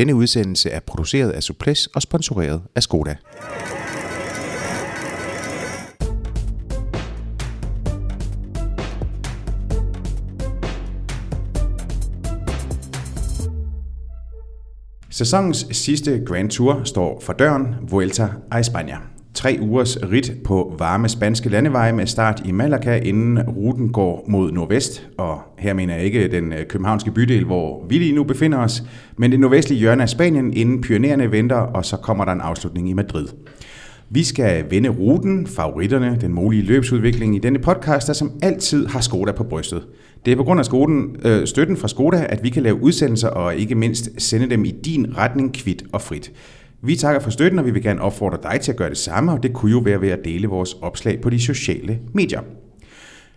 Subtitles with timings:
[0.00, 3.16] Denne udsendelse er produceret af Suples og sponsoreret af Skoda.
[15.10, 19.19] Sæsonens sidste Grand Tour står for døren, Vuelta a España.
[19.40, 24.52] Tre ugers rit på varme spanske landeveje med start i Malaga, inden ruten går mod
[24.52, 25.08] nordvest.
[25.18, 28.82] Og her mener jeg ikke den øh, københavnske bydel, hvor vi lige nu befinder os,
[29.16, 32.90] men det nordvestlige hjørne af Spanien, inden Pyreneerne venter, og så kommer der en afslutning
[32.90, 33.26] i Madrid.
[34.10, 39.00] Vi skal vende ruten, favoritterne, den mulige løbsudvikling i denne podcast, der som altid har
[39.00, 39.82] Skoda på brystet.
[40.24, 43.28] Det er på grund af Skoden, øh, støtten fra Skoda, at vi kan lave udsendelser
[43.28, 46.32] og ikke mindst sende dem i din retning kvidt og frit.
[46.82, 49.32] Vi takker for støtten, og vi vil gerne opfordre dig til at gøre det samme,
[49.32, 52.40] og det kunne jo være ved at dele vores opslag på de sociale medier.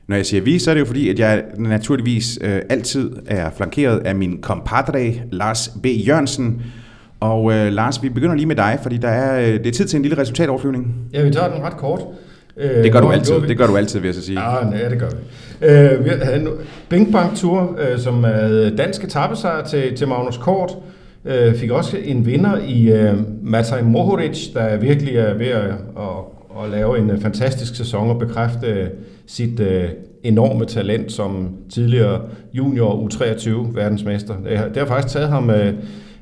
[0.07, 3.49] Når jeg siger vi, så er det jo fordi, at jeg naturligvis øh, altid er
[3.57, 5.85] flankeret af min compadre, Lars B.
[5.85, 6.61] Jørgensen.
[7.19, 9.85] Og øh, Lars, vi begynder lige med dig, fordi der er, øh, det er tid
[9.85, 10.95] til en lille resultatoverflyvning.
[11.13, 12.01] Ja, vi tager den ret kort.
[12.57, 14.41] Det gør du altid, det gør du altid, vil jeg så sige.
[14.41, 15.67] Ja, nej, det gør vi.
[15.67, 16.47] Øh, vi havde en
[16.89, 20.71] Bing Bang Tour, øh, som er dansk etappesejr til, til Magnus Kort.
[21.25, 26.63] Øh, fik også en vinder i øh, Matej Mohoric, der virkelig er ved at, at,
[26.63, 28.87] at lave en øh, fantastisk sæson og bekræfte øh,
[29.27, 29.89] sit øh,
[30.23, 32.21] enorme talent som tidligere
[32.53, 34.35] junior U23 verdensmester.
[34.49, 35.73] Det har, det har faktisk taget ham øh,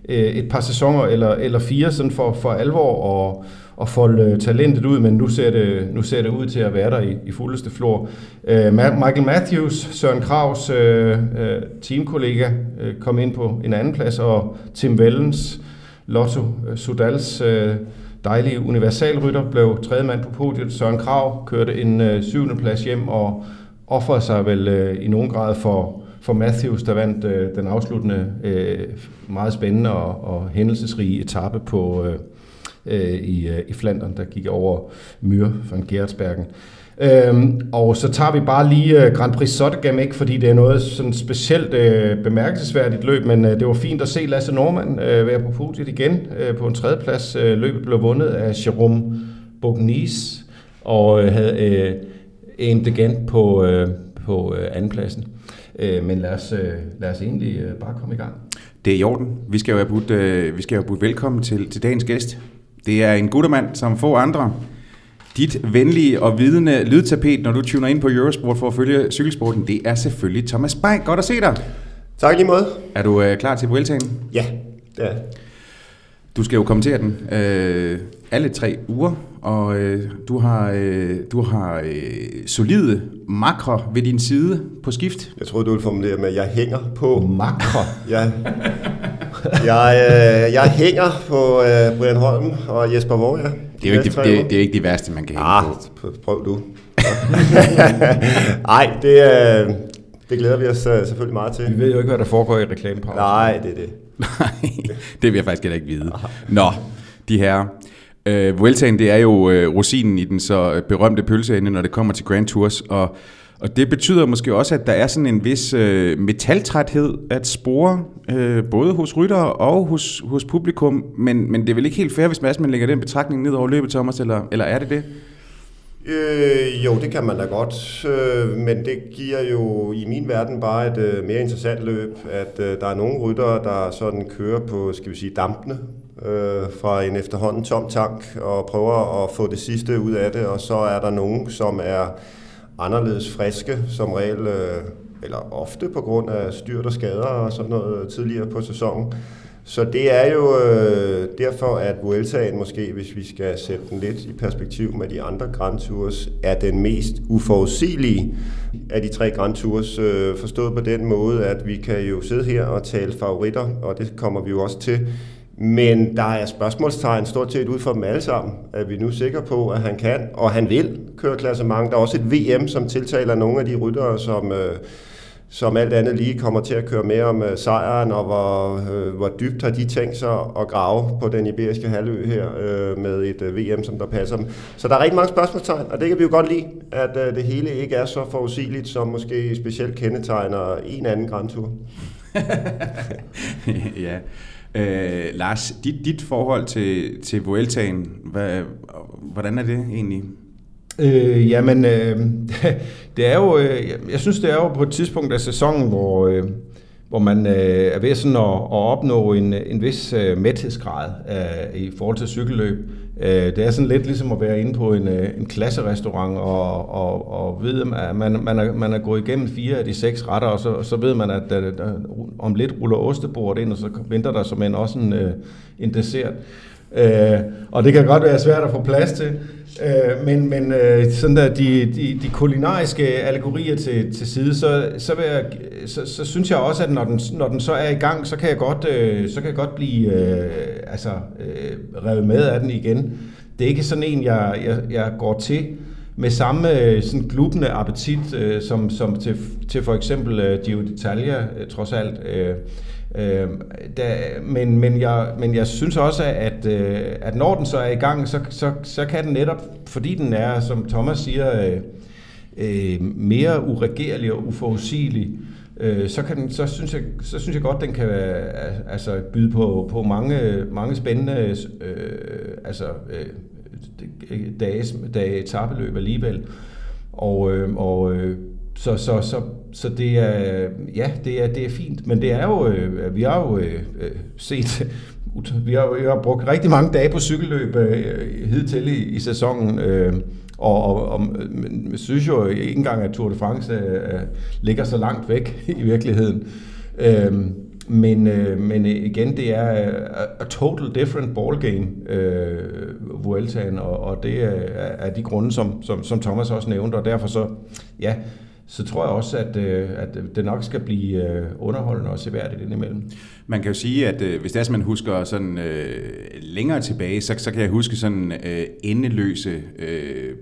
[0.09, 3.45] øh, et par sæsoner eller, eller fire sådan for, for alvor og
[3.81, 6.73] at folde øh, talentet ud, men nu ser det, nu ser det ud til at
[6.73, 8.09] være der i, i fuldeste flor.
[8.43, 13.93] Uh, Michael Matthews, Søren Kravs uh, øh, uh, teamkollega, uh, kom ind på en anden
[13.93, 15.61] plads, og Tim Vellens,
[16.07, 17.75] Lotto uh, Sudals uh,
[18.23, 20.73] dejlige universalrytter, blev tredje mand på podiet.
[20.73, 23.45] Søren Krav kørte en uh, syvende plads hjem og
[23.87, 28.33] offrede sig vel uh, i nogen grad for, for Matthews, der vandt øh, den afsluttende
[28.43, 28.79] øh,
[29.27, 32.15] meget spændende og, og hændelsesrige etape på, øh,
[32.85, 34.79] øh, i, øh, i Flandern, der gik over
[35.21, 36.45] Myr van Gerardsbergen.
[37.01, 40.53] Øhm, og så tager vi bare lige øh, Grand Prix Sottegam, ikke fordi det er
[40.53, 44.99] noget sådan specielt øh, bemærkelsesværdigt løb, men øh, det var fint at se Lasse Norman
[44.99, 47.35] øh, være på podiet igen øh, på en tredjeplads.
[47.35, 49.19] Øh, løbet blev vundet af Jerome
[49.61, 50.45] Bognis
[50.81, 51.95] og øh, havde øh,
[52.59, 53.87] aimed igen på, øh,
[54.25, 55.27] på øh, andenpladsen.
[55.79, 58.33] Øh, men lad os, øh, lad os egentlig øh, bare komme i gang.
[58.85, 59.27] Det er i orden.
[59.49, 62.37] Vi skal jo have budt, øh, vi skal have budt velkommen til, til dagens gæst.
[62.85, 64.53] Det er en guttermand, som få andre.
[65.37, 69.67] Dit venlige og vidende lydtapet, når du tuner ind på Eurosport for at følge cykelsporten,
[69.67, 71.03] det er selvfølgelig Thomas Beik.
[71.05, 71.55] Godt at se dig.
[72.17, 72.67] Tak lige måde.
[72.95, 74.01] Er du øh, klar til Vueltaen?
[74.33, 74.45] Ja,
[74.97, 75.15] det er
[76.37, 77.99] Du skal jo kommentere den øh,
[78.31, 79.11] alle tre uger,
[79.41, 82.11] og øh, du har, øh, du har øh,
[82.45, 85.31] solide makre ved din side på skift.
[85.39, 87.19] Jeg troede, du ville formulere med, at jeg hænger på...
[87.19, 87.79] Makre?
[88.09, 88.31] Ja.
[89.65, 90.07] Jeg,
[90.47, 93.49] øh, jeg hænger på øh, Brian Holm og Jesper Våger.
[93.81, 95.63] Det er jo ikke det, det, det, er ikke det værste, man kan hænge ah,
[96.01, 96.13] på.
[96.25, 96.59] prøv du.
[98.67, 99.73] Nej, det, øh,
[100.29, 101.65] det glæder vi os øh, selvfølgelig meget til.
[101.77, 103.17] Vi ved jo ikke, hvad der foregår i reklamepausen.
[103.17, 103.89] Nej, det er det.
[104.17, 104.71] Nej,
[105.21, 106.11] det vil jeg faktisk heller ikke vide.
[106.49, 106.71] Nå,
[107.29, 107.65] de her.
[108.25, 112.13] Øh, Vueltaen, det er jo øh, rosinen i den så berømte pølseende, når det kommer
[112.13, 113.15] til Grand Tours, og,
[113.61, 118.03] og det betyder måske også, at der er sådan en vis øh, metaltræthed at spore,
[118.31, 122.15] øh, både hos ryttere og hos, hos publikum, men, men det er vel ikke helt
[122.15, 125.03] fair, hvis man lægger den betragtning ned over løbet, Thomas, eller, eller er det det?
[126.05, 130.59] Øh, jo, det kan man da godt, øh, men det giver jo i min verden
[130.59, 134.59] bare et øh, mere interessant løb, at øh, der er nogle ryttere, der sådan kører
[134.59, 135.77] på, skal vi sige, dampene
[136.25, 140.45] øh, fra en efterhånden tom tank og prøver at få det sidste ud af det,
[140.45, 142.05] og så er der nogen, som er
[142.79, 144.83] anderledes friske, som regel, øh,
[145.23, 149.13] eller ofte på grund af styrt og skader og sådan noget tidligere på sæsonen.
[149.63, 154.25] Så det er jo øh, derfor, at Vueltaen måske, hvis vi skal sætte den lidt
[154.25, 158.35] i perspektiv med de andre Grand Tours, er den mest uforudsigelige
[158.89, 162.43] af de tre Grand Tours, øh, forstået på den måde, at vi kan jo sidde
[162.43, 165.07] her og tale favoritter, og det kommer vi jo også til.
[165.63, 168.53] Men der er spørgsmålstegn stort set ud for dem alle sammen.
[168.73, 171.91] Er vi nu sikre på, at han kan, og han vil køre klassement.
[171.91, 174.51] Der er også et VM, som tiltaler nogle af de ryttere, som...
[174.51, 174.75] Øh,
[175.53, 179.15] som alt andet lige kommer til at køre mere om øh, sejren, og hvor, øh,
[179.15, 183.23] hvor dybt har de tænkt sig at grave på den iberiske halvø her øh, med
[183.23, 184.45] et øh, VM, som der passer dem.
[184.77, 187.35] Så der er rigtig mange spørgsmålstegn, og det kan vi jo godt lide, at øh,
[187.35, 191.69] det hele ikke er så forudsigeligt, som måske specielt kendetegner en anden Grand Tour.
[194.05, 194.17] ja.
[194.75, 198.61] Øh, Lars, dit, dit forhold til, til Vueltaen, hvad,
[199.21, 200.23] hvordan er det egentlig?
[200.99, 202.19] Øh, jamen, øh,
[203.17, 206.27] det er jo, øh, jeg synes, det er jo på et tidspunkt af sæsonen, hvor,
[206.27, 206.43] øh,
[207.09, 207.53] hvor man øh,
[207.93, 212.27] er ved sådan at, at opnå en, en vis øh, mæthedsgrad øh, i forhold til
[212.27, 212.89] cykelløb.
[213.21, 216.89] Øh, det er sådan lidt ligesom at være inde på en, øh, en klasserestaurant og,
[216.89, 220.27] og, og ved, at man, man, er, man er gået igennem fire af de seks
[220.27, 221.93] retter, og så, og så ved man, at der, der,
[222.39, 225.31] om lidt ruller ostebordet ind, og så venter der som en også en, øh,
[225.79, 226.33] en dessert.
[226.95, 227.39] Øh,
[227.71, 229.39] og det kan godt være svært at få plads til,
[229.85, 234.91] øh, men, men øh, sådan der, de, de, de kulinariske allegorier til, til side, så,
[234.97, 235.45] så, vil jeg,
[235.85, 238.35] så, så synes jeg også, at når den, når den så er i gang, så
[238.37, 240.51] kan jeg godt, øh, så kan jeg godt blive øh,
[240.87, 243.19] altså, øh, revet med af den igen.
[243.59, 245.67] Det er ikke sådan en, jeg, jeg, jeg går til
[246.15, 249.37] med samme øh, sådan glubende appetit, øh, som, som til,
[249.69, 252.19] til for eksempel øh, Gio d'Italia, øh, trods alt.
[252.25, 252.55] Øh,
[253.15, 253.49] Øh,
[253.97, 257.91] da, men, men, jeg, men jeg synes også, at, øh, at når den så er
[257.91, 261.77] i gang, så, så, så kan den netop, fordi den er, som Thomas siger, øh,
[262.57, 265.31] øh, mere uregerlig og uforudsigelig,
[265.79, 268.09] øh, så, kan den, så, synes jeg, så synes jeg godt, den kan
[268.89, 273.25] altså, byde på, på mange, mange spændende øh, altså, øh,
[274.59, 274.83] dage,
[275.13, 276.45] dage etabeløb alligevel.
[277.13, 278.37] Og, øh, og øh,
[278.75, 279.41] så, så, så,
[279.73, 283.21] så det er, ja, det er, det er fint, men det er jo, øh, vi
[283.21, 284.87] har jo øh, øh set,
[285.65, 289.79] vi har, vi har brugt rigtig mange dage på cykelløb øh, hidtil i, i sæsonen,
[289.79, 290.13] øh,
[290.57, 294.21] og, og, og men, synes jo ikke engang, at Tour de France øh, øh
[294.61, 296.47] ligger så langt væk i virkeligheden.
[296.99, 297.33] Øh,
[297.87, 300.07] men, øh, men igen, det er øh,
[300.39, 306.03] a, total different ballgame, øh, Vueltaen, og, og det er, er de grunde, som, som,
[306.03, 307.47] som Thomas også nævnte, og derfor så,
[307.99, 308.15] ja,
[308.71, 312.61] så tror jeg også, at, øh, at det nok skal blive øh, underholdende og seværdigt
[312.61, 313.03] indimellem.
[313.47, 317.21] Man kan jo sige, at øh, hvis det er, man husker sådan øh, længere tilbage,
[317.21, 320.35] så, så kan jeg huske sådan øh, endeløse øh,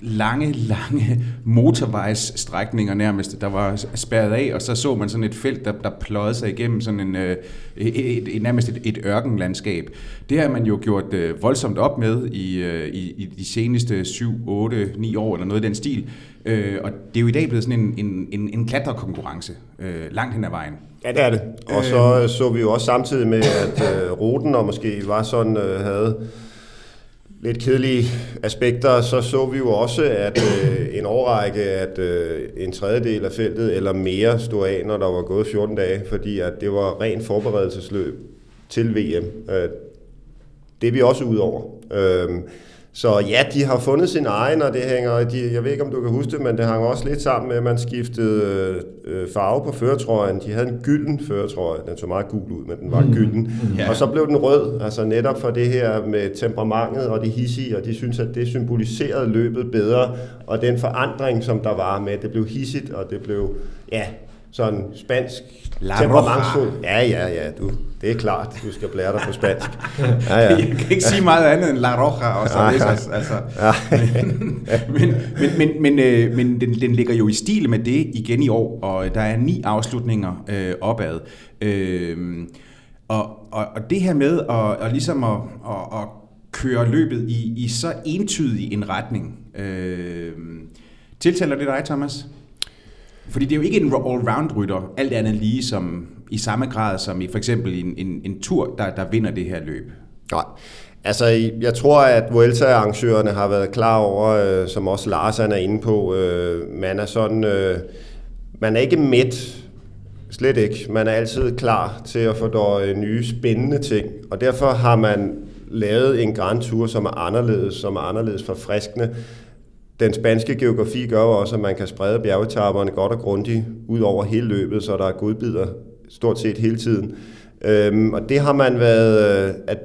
[0.00, 5.64] lange, lange motorvejsstrækninger nærmest, der var spærret af, og så så man sådan et felt,
[5.64, 7.38] der, der pløjede sig igennem sådan en, et,
[7.76, 9.90] et, et, nærmest et, et ørkenlandskab.
[10.30, 14.92] Det har man jo gjort voldsomt op med i, i, i de seneste 7, 8,
[14.96, 16.08] 9 år, eller noget i den stil.
[16.46, 20.04] Øh, og det er jo i dag blevet sådan en, en, en, en klatrekonkurrence øh,
[20.10, 20.74] langt hen ad vejen.
[21.04, 21.40] Ja, det er det.
[21.66, 25.22] Og så øh, så vi jo også samtidig med, at øh, ruten og måske var
[25.22, 26.16] sådan, øh, havde
[27.40, 28.04] lidt kedelige
[28.42, 33.32] aspekter, så så vi jo også, at øh, en årrække, at øh, en tredjedel af
[33.32, 37.00] feltet eller mere stod af, når der var gået 14 dage, fordi at det var
[37.00, 38.18] ren forberedelsesløb
[38.68, 39.24] til VM.
[39.50, 39.68] Øh,
[40.80, 41.62] det er vi også ud over.
[41.92, 42.28] Øh,
[42.96, 45.90] så ja, de har fundet sin egen, og det hænger, de, jeg ved ikke om
[45.90, 49.28] du kan huske det, men det hang også lidt sammen med, at man skiftede øh,
[49.34, 50.40] farve på føretrøjen.
[50.46, 53.12] De havde en gylden føretrøje, den så meget gul ud, men den var mm.
[53.12, 53.52] gylden.
[53.78, 53.88] Ja.
[53.88, 57.76] Og så blev den rød, altså netop for det her med temperamentet og det hissige,
[57.76, 60.16] og de synes, at det symboliserede løbet bedre,
[60.46, 63.54] og den forandring, som der var med, det blev hissigt, og det blev,
[63.92, 64.06] ja,
[64.56, 65.42] sådan spansk
[65.98, 66.70] temperamentsfuld.
[66.82, 67.70] Ja, ja, ja, du,
[68.00, 69.70] det er klart, du skal blære dig på spansk.
[70.28, 70.56] Ja, ja.
[70.56, 72.90] Jeg kan ikke sige meget andet end La Roja og så ja.
[73.16, 73.34] altså.
[73.60, 73.72] Ja.
[74.92, 78.42] men, men, men, men, øh, men den, den ligger jo i stil med det igen
[78.42, 81.20] i år, og der er ni afslutninger øh, opad.
[81.60, 82.46] Øh,
[83.08, 86.08] og, og, og det her med at, at ligesom at, at, at
[86.52, 90.32] køre løbet i, i så entydig en retning, øh,
[91.20, 92.26] tiltaler det dig, Thomas?
[93.30, 97.20] Fordi det er jo ikke en all-round-rytter, alt andet lige som i samme grad som
[97.20, 99.90] i for eksempel en, en, en tur, der, der vinder det her løb.
[100.32, 100.44] Nej,
[101.04, 101.26] altså
[101.60, 106.14] jeg tror, at Vuelta-arrangørerne har været klar over, øh, som også Lars er inde på,
[106.14, 107.78] øh, man er sådan, øh,
[108.60, 109.64] man er ikke midt,
[110.30, 110.86] slet ikke.
[110.90, 115.34] Man er altid klar til at få øh, nye spændende ting, og derfor har man
[115.68, 119.14] lavet en Grand Tour, som er anderledes, som er anderledes forfriskende,
[120.00, 124.24] den spanske geografi gør også, at man kan sprede bjergetapperne godt og grundigt ud over
[124.24, 125.66] hele løbet, så der er godbider
[126.08, 127.14] stort set hele tiden.
[127.64, 129.78] Øhm, og det har man været, øh, at,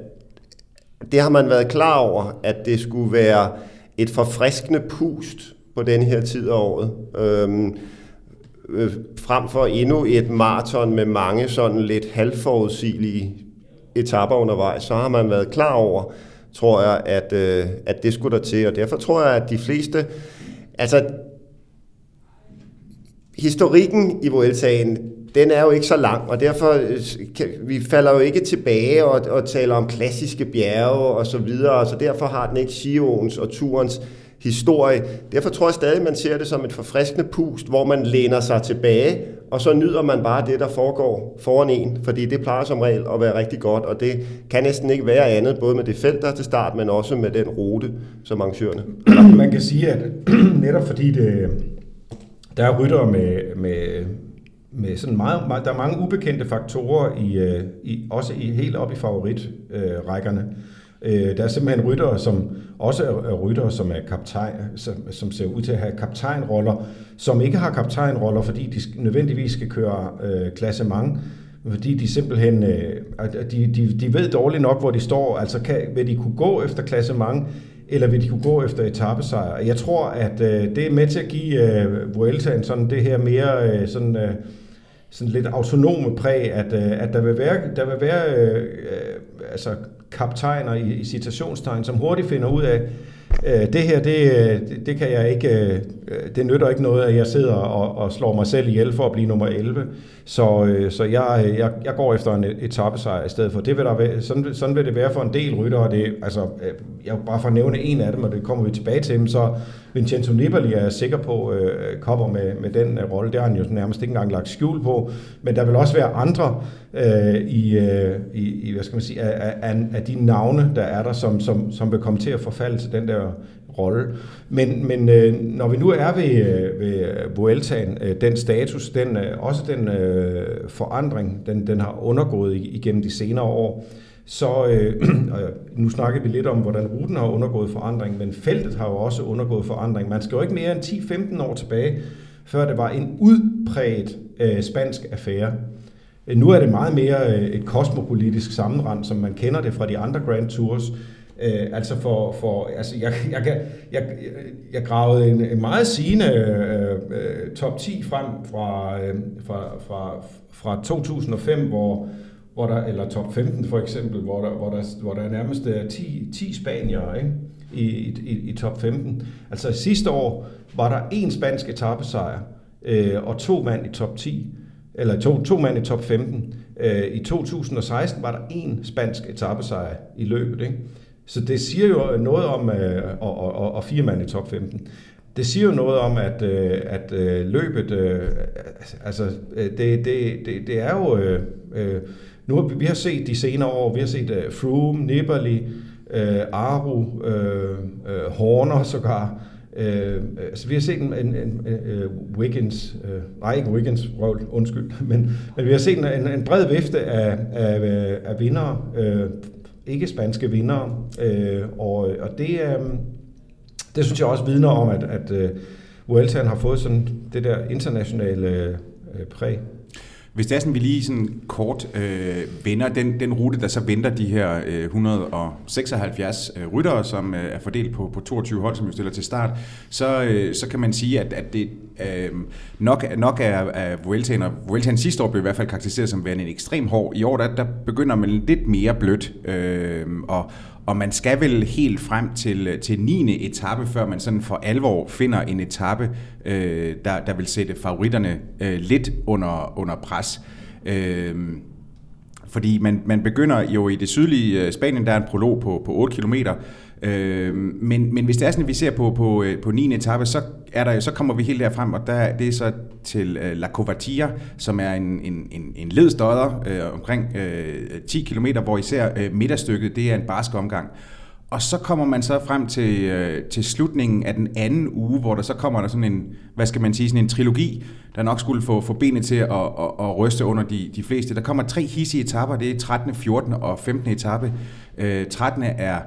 [1.12, 3.52] det har man været klar over, at det skulle være
[3.98, 6.90] et forfriskende pust på den her tid af året.
[7.18, 7.76] Øhm,
[8.68, 13.36] øh, frem for endnu et maraton med mange sådan lidt halvforudsigelige
[13.94, 16.12] etapper undervejs, så har man været klar over,
[16.54, 18.66] tror jeg, at, øh, at det skulle der til.
[18.66, 20.06] Og derfor tror jeg, at de fleste...
[20.78, 21.06] Altså,
[23.38, 24.98] historikken i Vueltaen,
[25.34, 27.00] den er jo ikke så lang, og derfor øh,
[27.36, 31.86] kan, vi falder jo ikke tilbage og, og taler om klassiske bjerge og så videre,
[31.86, 34.00] så derfor har den ikke Sion's og turens
[34.40, 35.02] historie.
[35.32, 38.62] Derfor tror jeg stadig, man ser det som et forfriskende pust, hvor man læner sig
[38.62, 39.18] tilbage,
[39.52, 43.04] og så nyder man bare det, der foregår foran en, fordi det plejer som regel
[43.14, 44.12] at være rigtig godt, og det
[44.50, 47.16] kan næsten ikke være andet, både med det felt, der er til start, men også
[47.16, 47.92] med den rute,
[48.24, 48.82] som arrangørerne.
[49.36, 50.10] Man kan sige, at
[50.62, 51.50] netop fordi det,
[52.56, 54.04] der er rytter med, med
[54.74, 58.76] med sådan meget, meget, der er mange ubekendte faktorer, i, øh, i, også i, helt
[58.76, 60.40] op i favoritrækkerne.
[60.40, 60.56] Øh,
[61.04, 65.46] Øh, der er simpelthen ryttere, som også er ryttere, som er kaptajn, som, som ser
[65.46, 70.52] ud til at have kaptajnroller, som ikke har kaptajnroller, fordi de nødvendigvis skal køre øh,
[70.52, 71.18] klassement,
[71.70, 72.96] fordi de simpelthen øh,
[73.50, 75.36] de, de, de ved dårligt nok, hvor de står.
[75.36, 77.46] Altså kan, vil de kunne gå efter klassement,
[77.88, 79.64] eller vil de kunne gå efter etappesejr?
[79.64, 83.18] Jeg tror, at øh, det er med til at give øh, Vueltaen sådan det her
[83.18, 84.30] mere øh, sådan, øh,
[85.12, 89.50] sådan lidt autonome præg, at, øh, at der vil være, der vil være øh, øh,
[89.52, 89.70] altså
[90.12, 92.80] kaptajner i, i citationstegn, som hurtigt finder ud af,
[93.46, 96.82] øh, det her, det, øh, det, det kan jeg ikke, øh, øh, det nytter ikke
[96.82, 99.86] noget, at jeg sidder og, og slår mig selv ihjel for at blive nummer 11.
[100.24, 103.60] Så, øh, så jeg, øh, jeg, jeg går efter en etappesejr i stedet for.
[103.60, 105.90] Det vil der være, sådan, sådan vil det være for en del ryttere.
[105.90, 106.72] Det, altså, øh,
[107.04, 109.54] jeg bare for at nævne en af dem, og det kommer vi tilbage til så
[109.94, 113.32] Vincenzo Nibali er sikker på øh, kommer med, med den øh, rolle.
[113.32, 115.10] Det har han jo nærmest ikke engang lagt skjul på.
[115.42, 116.62] Men der vil også være andre
[116.94, 120.82] øh, i, øh, i, i, hvad skal man sige, af, af, af de navne, der
[120.82, 123.32] er der, som, som, som vil komme til at forfalde til den der
[123.78, 124.14] rolle.
[124.48, 128.90] Men, men øh, når vi nu er ved, øh, ved øh, Vueltaen, øh, den status,
[128.90, 133.84] den, øh, også den øh, forandring, den, den har undergået igennem de senere år,
[134.24, 135.08] så øh,
[135.82, 139.22] nu snakker vi lidt om, hvordan ruten har undergået forandring, men feltet har jo også
[139.22, 140.08] undergået forandring.
[140.08, 141.98] Man skal jo ikke mere end 10-15 år tilbage,
[142.44, 145.52] før det var en udpræget øh, spansk affære.
[146.26, 149.86] Øh, nu er det meget mere øh, et kosmopolitisk sammenrend, som man kender det fra
[149.86, 150.82] de andre Grand Tours.
[151.42, 153.60] Øh, altså for, for altså jeg, jeg, jeg,
[153.92, 154.18] jeg,
[154.72, 159.14] jeg gravede en, en meget sigende øh, øh, top 10 frem fra, øh,
[159.46, 162.08] fra, fra, fra 2005, hvor,
[162.54, 165.76] hvor der, eller top 15 for eksempel, hvor der, hvor der, hvor der nærmest øh,
[165.76, 167.30] er 10, 10 spanier ikke?
[167.72, 167.84] I,
[168.26, 169.26] i, i top 15.
[169.50, 170.46] Altså sidste år
[170.76, 172.38] var der en spansk etappesejr
[172.84, 174.54] øh, og to mand i top 10,
[174.94, 176.54] eller to, to mand i top 15.
[176.80, 180.60] Øh, I 2016 var der en spansk etappesejr i løbet.
[180.60, 180.78] Ikke?
[181.26, 184.88] Så det siger jo noget om, øh, og, og, og fire mand i top 15.
[185.36, 188.20] Det siger jo noget om, at, øh, at øh, løbet, øh,
[189.04, 189.24] altså
[189.56, 190.06] øh, det, det,
[190.46, 191.16] det, det er jo,
[191.74, 192.00] øh,
[192.46, 195.62] nu har vi har set de senere år, vi har set Froome, Nibali,
[196.52, 197.04] Aru,
[198.30, 199.42] Horner sågar,
[199.76, 204.46] Øh, altså vi har set en, en, en, en Wiggins, øh, nej ikke Wiggins, røvl,
[204.50, 209.30] undskyld, men, men vi har set en, en bred vifte af, af, af vindere, øh,
[209.86, 212.80] ikke spanske vinder, øh, og, og det, øh,
[213.96, 215.50] det synes jeg også vidner om, at, at øh,
[216.06, 218.78] Vueltaen har fået sådan det der internationale
[219.14, 219.58] øh, præg.
[220.32, 223.80] Hvis det er sådan, vi lige sådan kort øh, vender den, den rute, der så
[223.80, 228.76] venter de her øh, 176 øh, ryttere, som øh, er fordelt på, på 22 hold,
[228.76, 229.50] som vi stiller til start,
[229.90, 231.68] så, øh, så kan man sige, at, at det
[232.00, 232.30] øh,
[232.78, 236.24] nok, nok er, er Vueltaen, og Vueltaen sidste år blev i hvert fald karakteriseret som
[236.24, 237.16] værende en ekstrem hård.
[237.16, 240.50] I år der, der begynder man lidt mere blødt, øh, og,
[240.86, 243.46] og man skal vel helt frem til, til 9.
[243.46, 246.10] etape, før man sådan for alvor finder en etape,
[246.44, 250.40] øh, der, der vil sætte favoritterne øh, lidt under, under pres.
[250.86, 251.34] Øh,
[252.48, 255.82] fordi man, man begynder jo i det sydlige øh, Spanien, der er en prolog på,
[255.84, 256.34] på 8 km,
[257.02, 259.94] øh, men, men hvis det er sådan, at vi ser på, på, øh, på 9.
[259.94, 260.42] etape, så,
[260.72, 262.72] er der, så kommer vi helt derfrem, og der, det er så
[263.04, 268.22] til øh, La Covatia, som er en, en, en, en ledstodder øh, omkring øh, 10
[268.22, 270.88] km, hvor især øh, midterstykket, det er en barsk omgang.
[271.50, 275.34] Og så kommer man så frem til, øh, til slutningen af den anden uge, hvor
[275.34, 276.22] der så kommer der sådan en,
[276.54, 279.50] hvad skal man sige, sådan en trilogi, der nok skulle få, få benet til at,
[279.52, 281.34] at, at ryste under de, de fleste.
[281.34, 283.52] Der kommer tre hissige etapper, det er 13., 14.
[283.52, 284.12] og 15.
[284.12, 284.52] etape.
[284.98, 285.62] Øh, 13.
[285.62, 285.98] er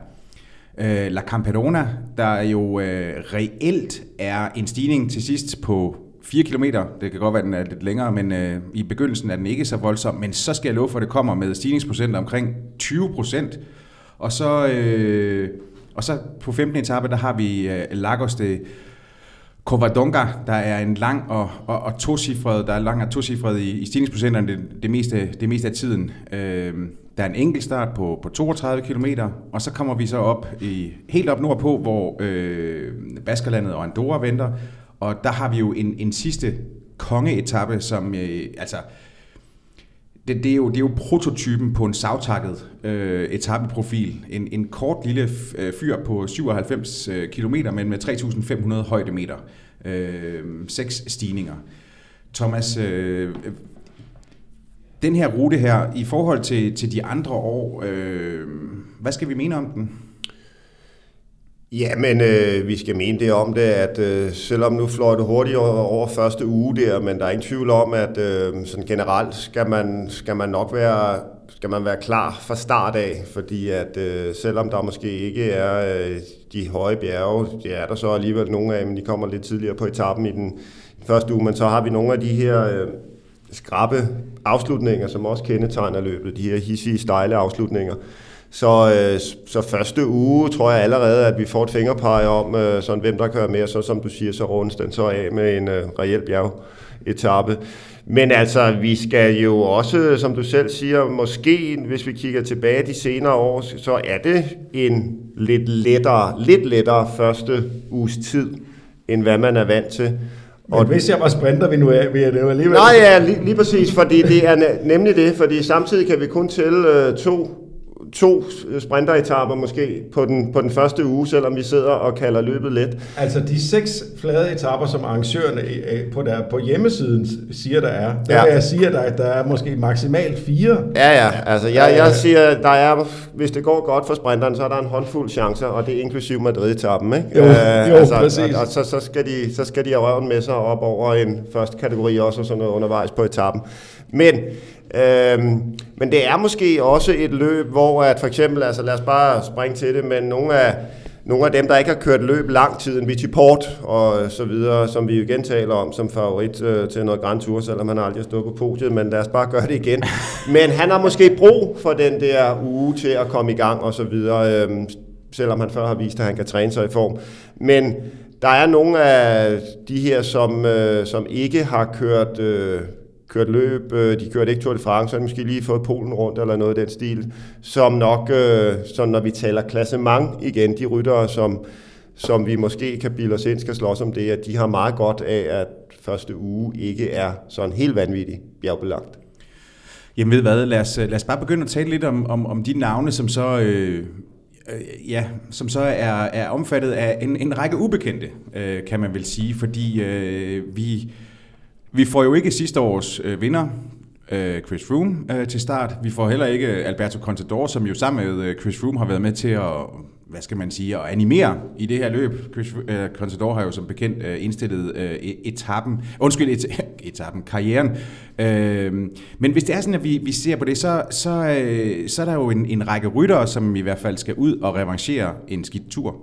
[0.77, 6.63] øh, La Camperona, der jo øh, reelt er en stigning til sidst på 4 km.
[7.01, 9.45] Det kan godt være, at den er lidt længere, men øh, i begyndelsen er den
[9.45, 10.15] ikke så voldsom.
[10.15, 13.59] Men så skal jeg love for, at det kommer med stigningsprocent omkring 20 procent.
[14.19, 15.49] Og så, øh,
[15.95, 16.75] og så på 15.
[16.75, 18.59] etape, der har vi øh, Lagos de
[19.65, 23.71] Covadonga, der er en lang og, og, og tocifret, der er lang og tocifret i,
[23.71, 26.11] i stigningsprocenterne det, det, meste, det meste af tiden.
[26.31, 26.73] Øh,
[27.17, 29.05] der er en enkelt start på, på 32 km,
[29.53, 32.93] og så kommer vi så op i, helt op nordpå, hvor øh,
[33.25, 34.51] Baskerlandet og Andorra venter,
[34.99, 36.53] og der har vi jo en, en sidste
[36.97, 38.77] kongeetappe, som øh, altså
[40.27, 44.25] det, det, er jo, det er jo prototypen på en savtakket øh, etappeprofil.
[44.29, 49.35] En, en kort lille øh, fyr på 97 øh, km, men med 3.500 højdemeter.
[49.85, 51.55] Øh, seks stigninger.
[52.33, 53.35] Thomas, øh,
[55.01, 58.41] den her rute her, i forhold til, til de andre år, øh,
[58.99, 59.91] hvad skal vi mene om den?
[61.71, 65.25] Ja, men øh, vi skal mene det om det, at øh, selvom nu fløj det
[65.25, 69.35] hurtigt over første uge der, men der er ingen tvivl om, at øh, sådan generelt
[69.35, 73.97] skal man, skal man nok være skal man være klar fra start af, fordi at
[73.97, 76.17] øh, selvom der måske ikke er øh,
[76.53, 79.75] de høje bjerge, det er der så alligevel nogle af, men de kommer lidt tidligere
[79.75, 80.59] på etappen i den
[81.05, 82.87] første uge, men så har vi nogle af de her øh,
[83.55, 84.07] skrappe
[84.45, 87.95] afslutninger, som også kendetegner løbet, de her hissige, stejle afslutninger.
[88.49, 92.83] Så, øh, så første uge tror jeg allerede, at vi får et fingerpege om, øh,
[92.83, 95.57] sådan, hvem der kører med, så som du siger, så rundes den så af med
[95.57, 97.57] en øh, reel bjergetappe.
[98.05, 102.87] Men altså, vi skal jo også, som du selv siger, måske, hvis vi kigger tilbage
[102.87, 108.53] de senere år, så er det en lidt lettere, lidt lettere første uges tid,
[109.07, 110.19] end hvad man er vant til.
[110.69, 112.77] Men og hvis jeg var sprinter, vi nu er, vil jeg det alligevel...
[112.77, 116.47] Nej, ja, lige, lige præcis, fordi det er nemlig det, fordi samtidig kan vi kun
[116.47, 117.64] tælle øh, to
[118.15, 118.43] to
[118.79, 122.97] sprinteretapper måske på den, på den første uge, selvom vi sidder og kalder løbet let.
[123.17, 128.13] Altså de seks flade etapper, som arrangørerne øh, på, der, på hjemmesiden siger, der er,
[128.27, 128.53] der ja.
[128.53, 130.77] jeg siger, der, der er måske maksimalt fire.
[130.95, 131.31] Ja, ja.
[131.45, 134.77] Altså jeg, jeg siger, der er, hvis det går godt for sprinteren, så er der
[134.77, 137.13] en håndfuld chancer, og det er inklusiv Madrid-etappen.
[137.13, 137.27] Ikke?
[137.35, 137.49] Jo, uh,
[137.89, 138.55] jo altså, præcis.
[138.55, 141.13] Og, og så, så, skal de, så skal de have røven med sig op over
[141.13, 143.61] en første kategori også, og sådan noget undervejs på etappen.
[144.13, 144.35] Men
[144.95, 145.61] Øhm,
[145.97, 149.43] men det er måske også et løb, hvor at for eksempel, altså lad os bare
[149.45, 150.75] springe til det, men nogle af,
[151.25, 154.45] nogle af dem, der ikke har kørt løb lang tid, en Vichy Port og så
[154.45, 157.87] videre, som vi jo igen taler om som favorit øh, til noget Grand Tour, selvom
[157.87, 160.03] han aldrig har stået på podiet, men lad os bare gøre det igen.
[160.55, 163.93] Men han har måske brug for den der uge til at komme i gang og
[163.93, 164.69] så videre, øh,
[165.31, 167.17] selvom han før har vist, at han kan træne sig i form.
[167.55, 167.93] Men
[168.41, 172.39] der er nogle af de her, som, øh, som ikke har kørt...
[172.39, 172.81] Øh,
[173.35, 175.83] kørt løb, øh, de kørte ikke Tour de France, så har de måske lige fået
[175.83, 180.29] Polen rundt eller noget i den stil, som nok, øh, så når vi taler klassement
[180.41, 181.65] igen, de ryttere, som,
[182.15, 184.95] som vi måske kan bilde os ind, skal slås om det, at de har meget
[184.95, 185.67] godt af, at
[186.01, 189.19] første uge ikke er sådan helt vanvittigt bjergbelagt.
[190.17, 192.45] Jamen ved hvad, lad os, øh, lad os bare begynde at tale lidt om, om,
[192.45, 194.05] om de navne, som så, øh,
[194.69, 199.13] øh, ja, som så er, er omfattet af en, en række ubekendte, øh, kan man
[199.13, 201.11] vel sige, fordi øh, vi
[201.95, 203.67] vi får jo ikke sidste års øh, vinder,
[204.31, 205.95] øh, Chris Froome, øh, til start.
[206.03, 209.21] Vi får heller ikke Alberto Contador, som jo sammen med øh, Chris Froome har været
[209.21, 209.71] med til at
[210.29, 212.53] hvad skal man sige, at animere i det her løb.
[212.53, 216.65] Chris øh, Contador har jo som bekendt øh, indstillet øh, e- etappen, undskyld, et,
[217.13, 217.89] etappen, karrieren.
[218.39, 218.93] Øh,
[219.39, 222.21] men hvis det er sådan, at vi, vi ser på det, så, så, øh, så
[222.21, 225.33] er der jo en, en række ryttere, som i hvert fald skal ud og revanchere
[225.47, 226.15] en skidt tur.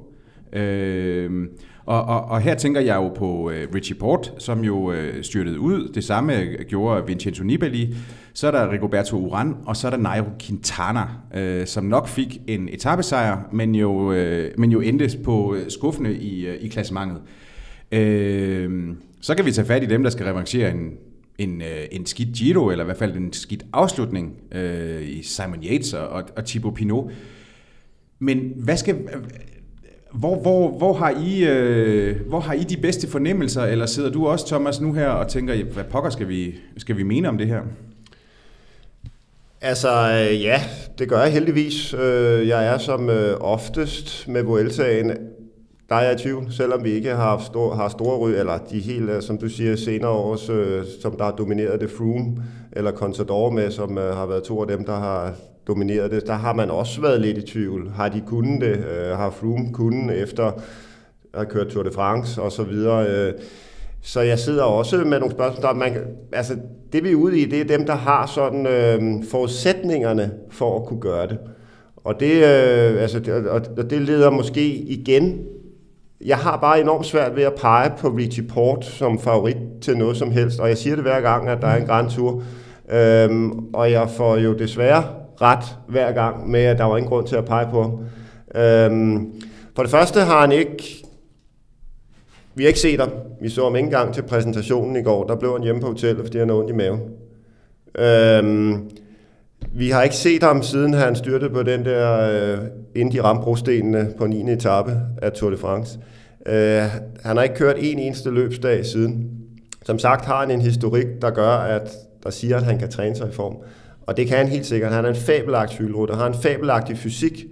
[0.52, 1.46] Øh,
[1.86, 5.60] og, og, og her tænker jeg jo på øh, Richie Port, som jo øh, styrtede
[5.60, 5.88] ud.
[5.94, 7.94] Det samme øh, gjorde Vincenzo Nibali.
[8.34, 12.40] Så er der Rigoberto Uran, og så er der Nairo Quintana, øh, som nok fik
[12.46, 17.20] en etappesejr, men jo, øh, men jo endte på øh, skuffende i, øh, i klassementet.
[17.92, 20.90] Øh, så kan vi tage fat i dem, der skal revanchere en,
[21.38, 25.64] en, øh, en skidt Giro, eller i hvert fald en skidt afslutning øh, i Simon
[25.64, 27.10] Yates og, og Thibaut Pinot.
[28.18, 28.96] Men hvad skal,
[30.14, 34.26] hvor, hvor, hvor, har I, øh, hvor har I de bedste fornemmelser, eller sidder du
[34.26, 37.46] også, Thomas, nu her og tænker, hvad pokker skal vi, skal vi mene om det
[37.46, 37.60] her?
[39.60, 40.60] Altså, øh, ja,
[40.98, 41.94] det gør jeg heldigvis.
[41.94, 45.10] Øh, jeg er som øh, oftest med Vueltaen,
[45.88, 48.58] der er jeg i tvivl, selvom vi ikke har, haft stor, har store ryg, eller
[48.58, 50.36] de helt, som du siger, senere år,
[51.02, 54.84] som der har domineret det Froome eller Contador med, som har været to af dem,
[54.84, 55.34] der har
[55.66, 57.90] domineret det, der har man også været lidt i tvivl.
[57.90, 58.76] Har de kunnet det?
[58.76, 60.54] Øh, har Froome kunnet efter at
[61.34, 63.06] have kørt Tour de France og så videre?
[63.08, 63.32] Øh,
[64.02, 65.62] så jeg sidder også med nogle spørgsmål.
[65.62, 65.96] Der man,
[66.32, 66.56] altså,
[66.92, 70.86] det vi er ude i, det er dem, der har sådan øh, forudsætningerne for at
[70.86, 71.38] kunne gøre det.
[71.96, 75.46] Og det, øh, altså, det, og det leder måske igen
[76.26, 80.16] jeg har bare enormt svært ved at pege på Richie Port som favorit til noget
[80.16, 82.42] som helst, og jeg siger det hver gang, at der er en Grand Tour.
[82.92, 85.04] Øhm, og jeg får jo desværre
[85.40, 87.98] ret hver gang med, at der var ingen grund til at pege på ham.
[88.62, 89.32] Øhm,
[89.76, 91.04] for det første har han ikke...
[92.54, 93.10] Vi har ikke set ham.
[93.40, 95.26] Vi så ham ikke engang til præsentationen i går.
[95.26, 97.00] Der blev han hjemme på hotellet, fordi han havde ondt i maven.
[97.98, 98.90] Øhm,
[99.72, 102.58] vi har ikke set ham, siden han styrtede på den der, øh,
[102.94, 104.52] inden de ramte brostenene på 9.
[104.52, 105.98] etape af Tour de France.
[106.46, 106.82] Øh,
[107.24, 109.30] han har ikke kørt en eneste løbsdag siden.
[109.84, 111.90] Som sagt har han en historik, der gør, at
[112.22, 113.56] der siger, at han kan træne sig i form.
[114.12, 114.92] Og det kan han helt sikkert.
[114.92, 117.44] Han er en fabelagtig cykelrytter, har en fabelagtig fysik.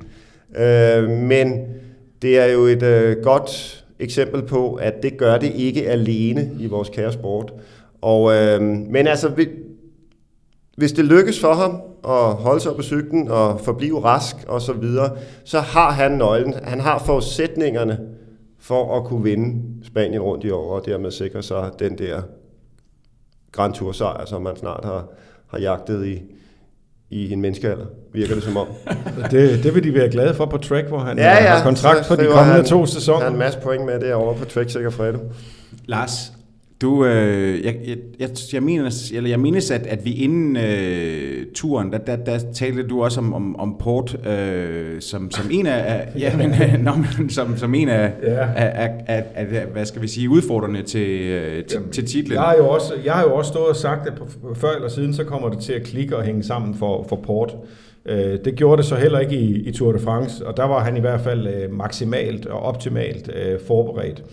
[0.57, 1.61] Øh, men
[2.23, 6.67] det er jo et øh, godt eksempel på, at det gør det ikke alene i
[6.67, 7.53] vores kære sport.
[8.03, 9.47] Og, øh, men altså,
[10.77, 14.73] hvis det lykkes for ham at holde sig på cyklen og forblive rask og så
[14.73, 16.55] videre, så har han nøglen.
[16.63, 17.99] Han har forudsætningerne
[18.59, 22.23] for at kunne vinde Spanien rundt i år, og dermed sikre sig den der
[23.53, 25.09] Grand Tour sejr, som man snart har,
[25.47, 26.23] har jagtet i,
[27.11, 28.67] i en menneskealder, virker det som om.
[29.31, 32.07] det, det vil de være glade for på track, hvor han ja, ja, har kontrakt
[32.07, 33.19] for de kommende han, to sæsoner.
[33.19, 35.19] Han har en masse point med derovre på track, sikkert Fredo.
[35.87, 36.33] Lars,
[36.81, 41.47] du, øh, jeg, jeg, jeg, jeg, mindes, eller jeg mindes, at, at vi inden øh,
[41.55, 45.67] turen, der, der, der talte du også om, om, om Port øh, som, som en
[45.67, 46.51] af, ja, men,
[46.85, 48.49] nå, men, som, som en af, ja.
[48.57, 52.35] af, af, af, af, hvad skal vi sige, udfordrende til, øh, til, Jamen, til titlen.
[52.35, 54.13] Jeg har, jo også, jeg har jo også stået og sagt, at
[54.55, 57.57] før eller siden, så kommer det til at klikke og hænge sammen for, for Port.
[58.07, 60.85] Øh, det gjorde det så heller ikke i, i Tour de France, og der var
[60.85, 64.25] han i hvert fald øh, maksimalt og optimalt øh, forberedt.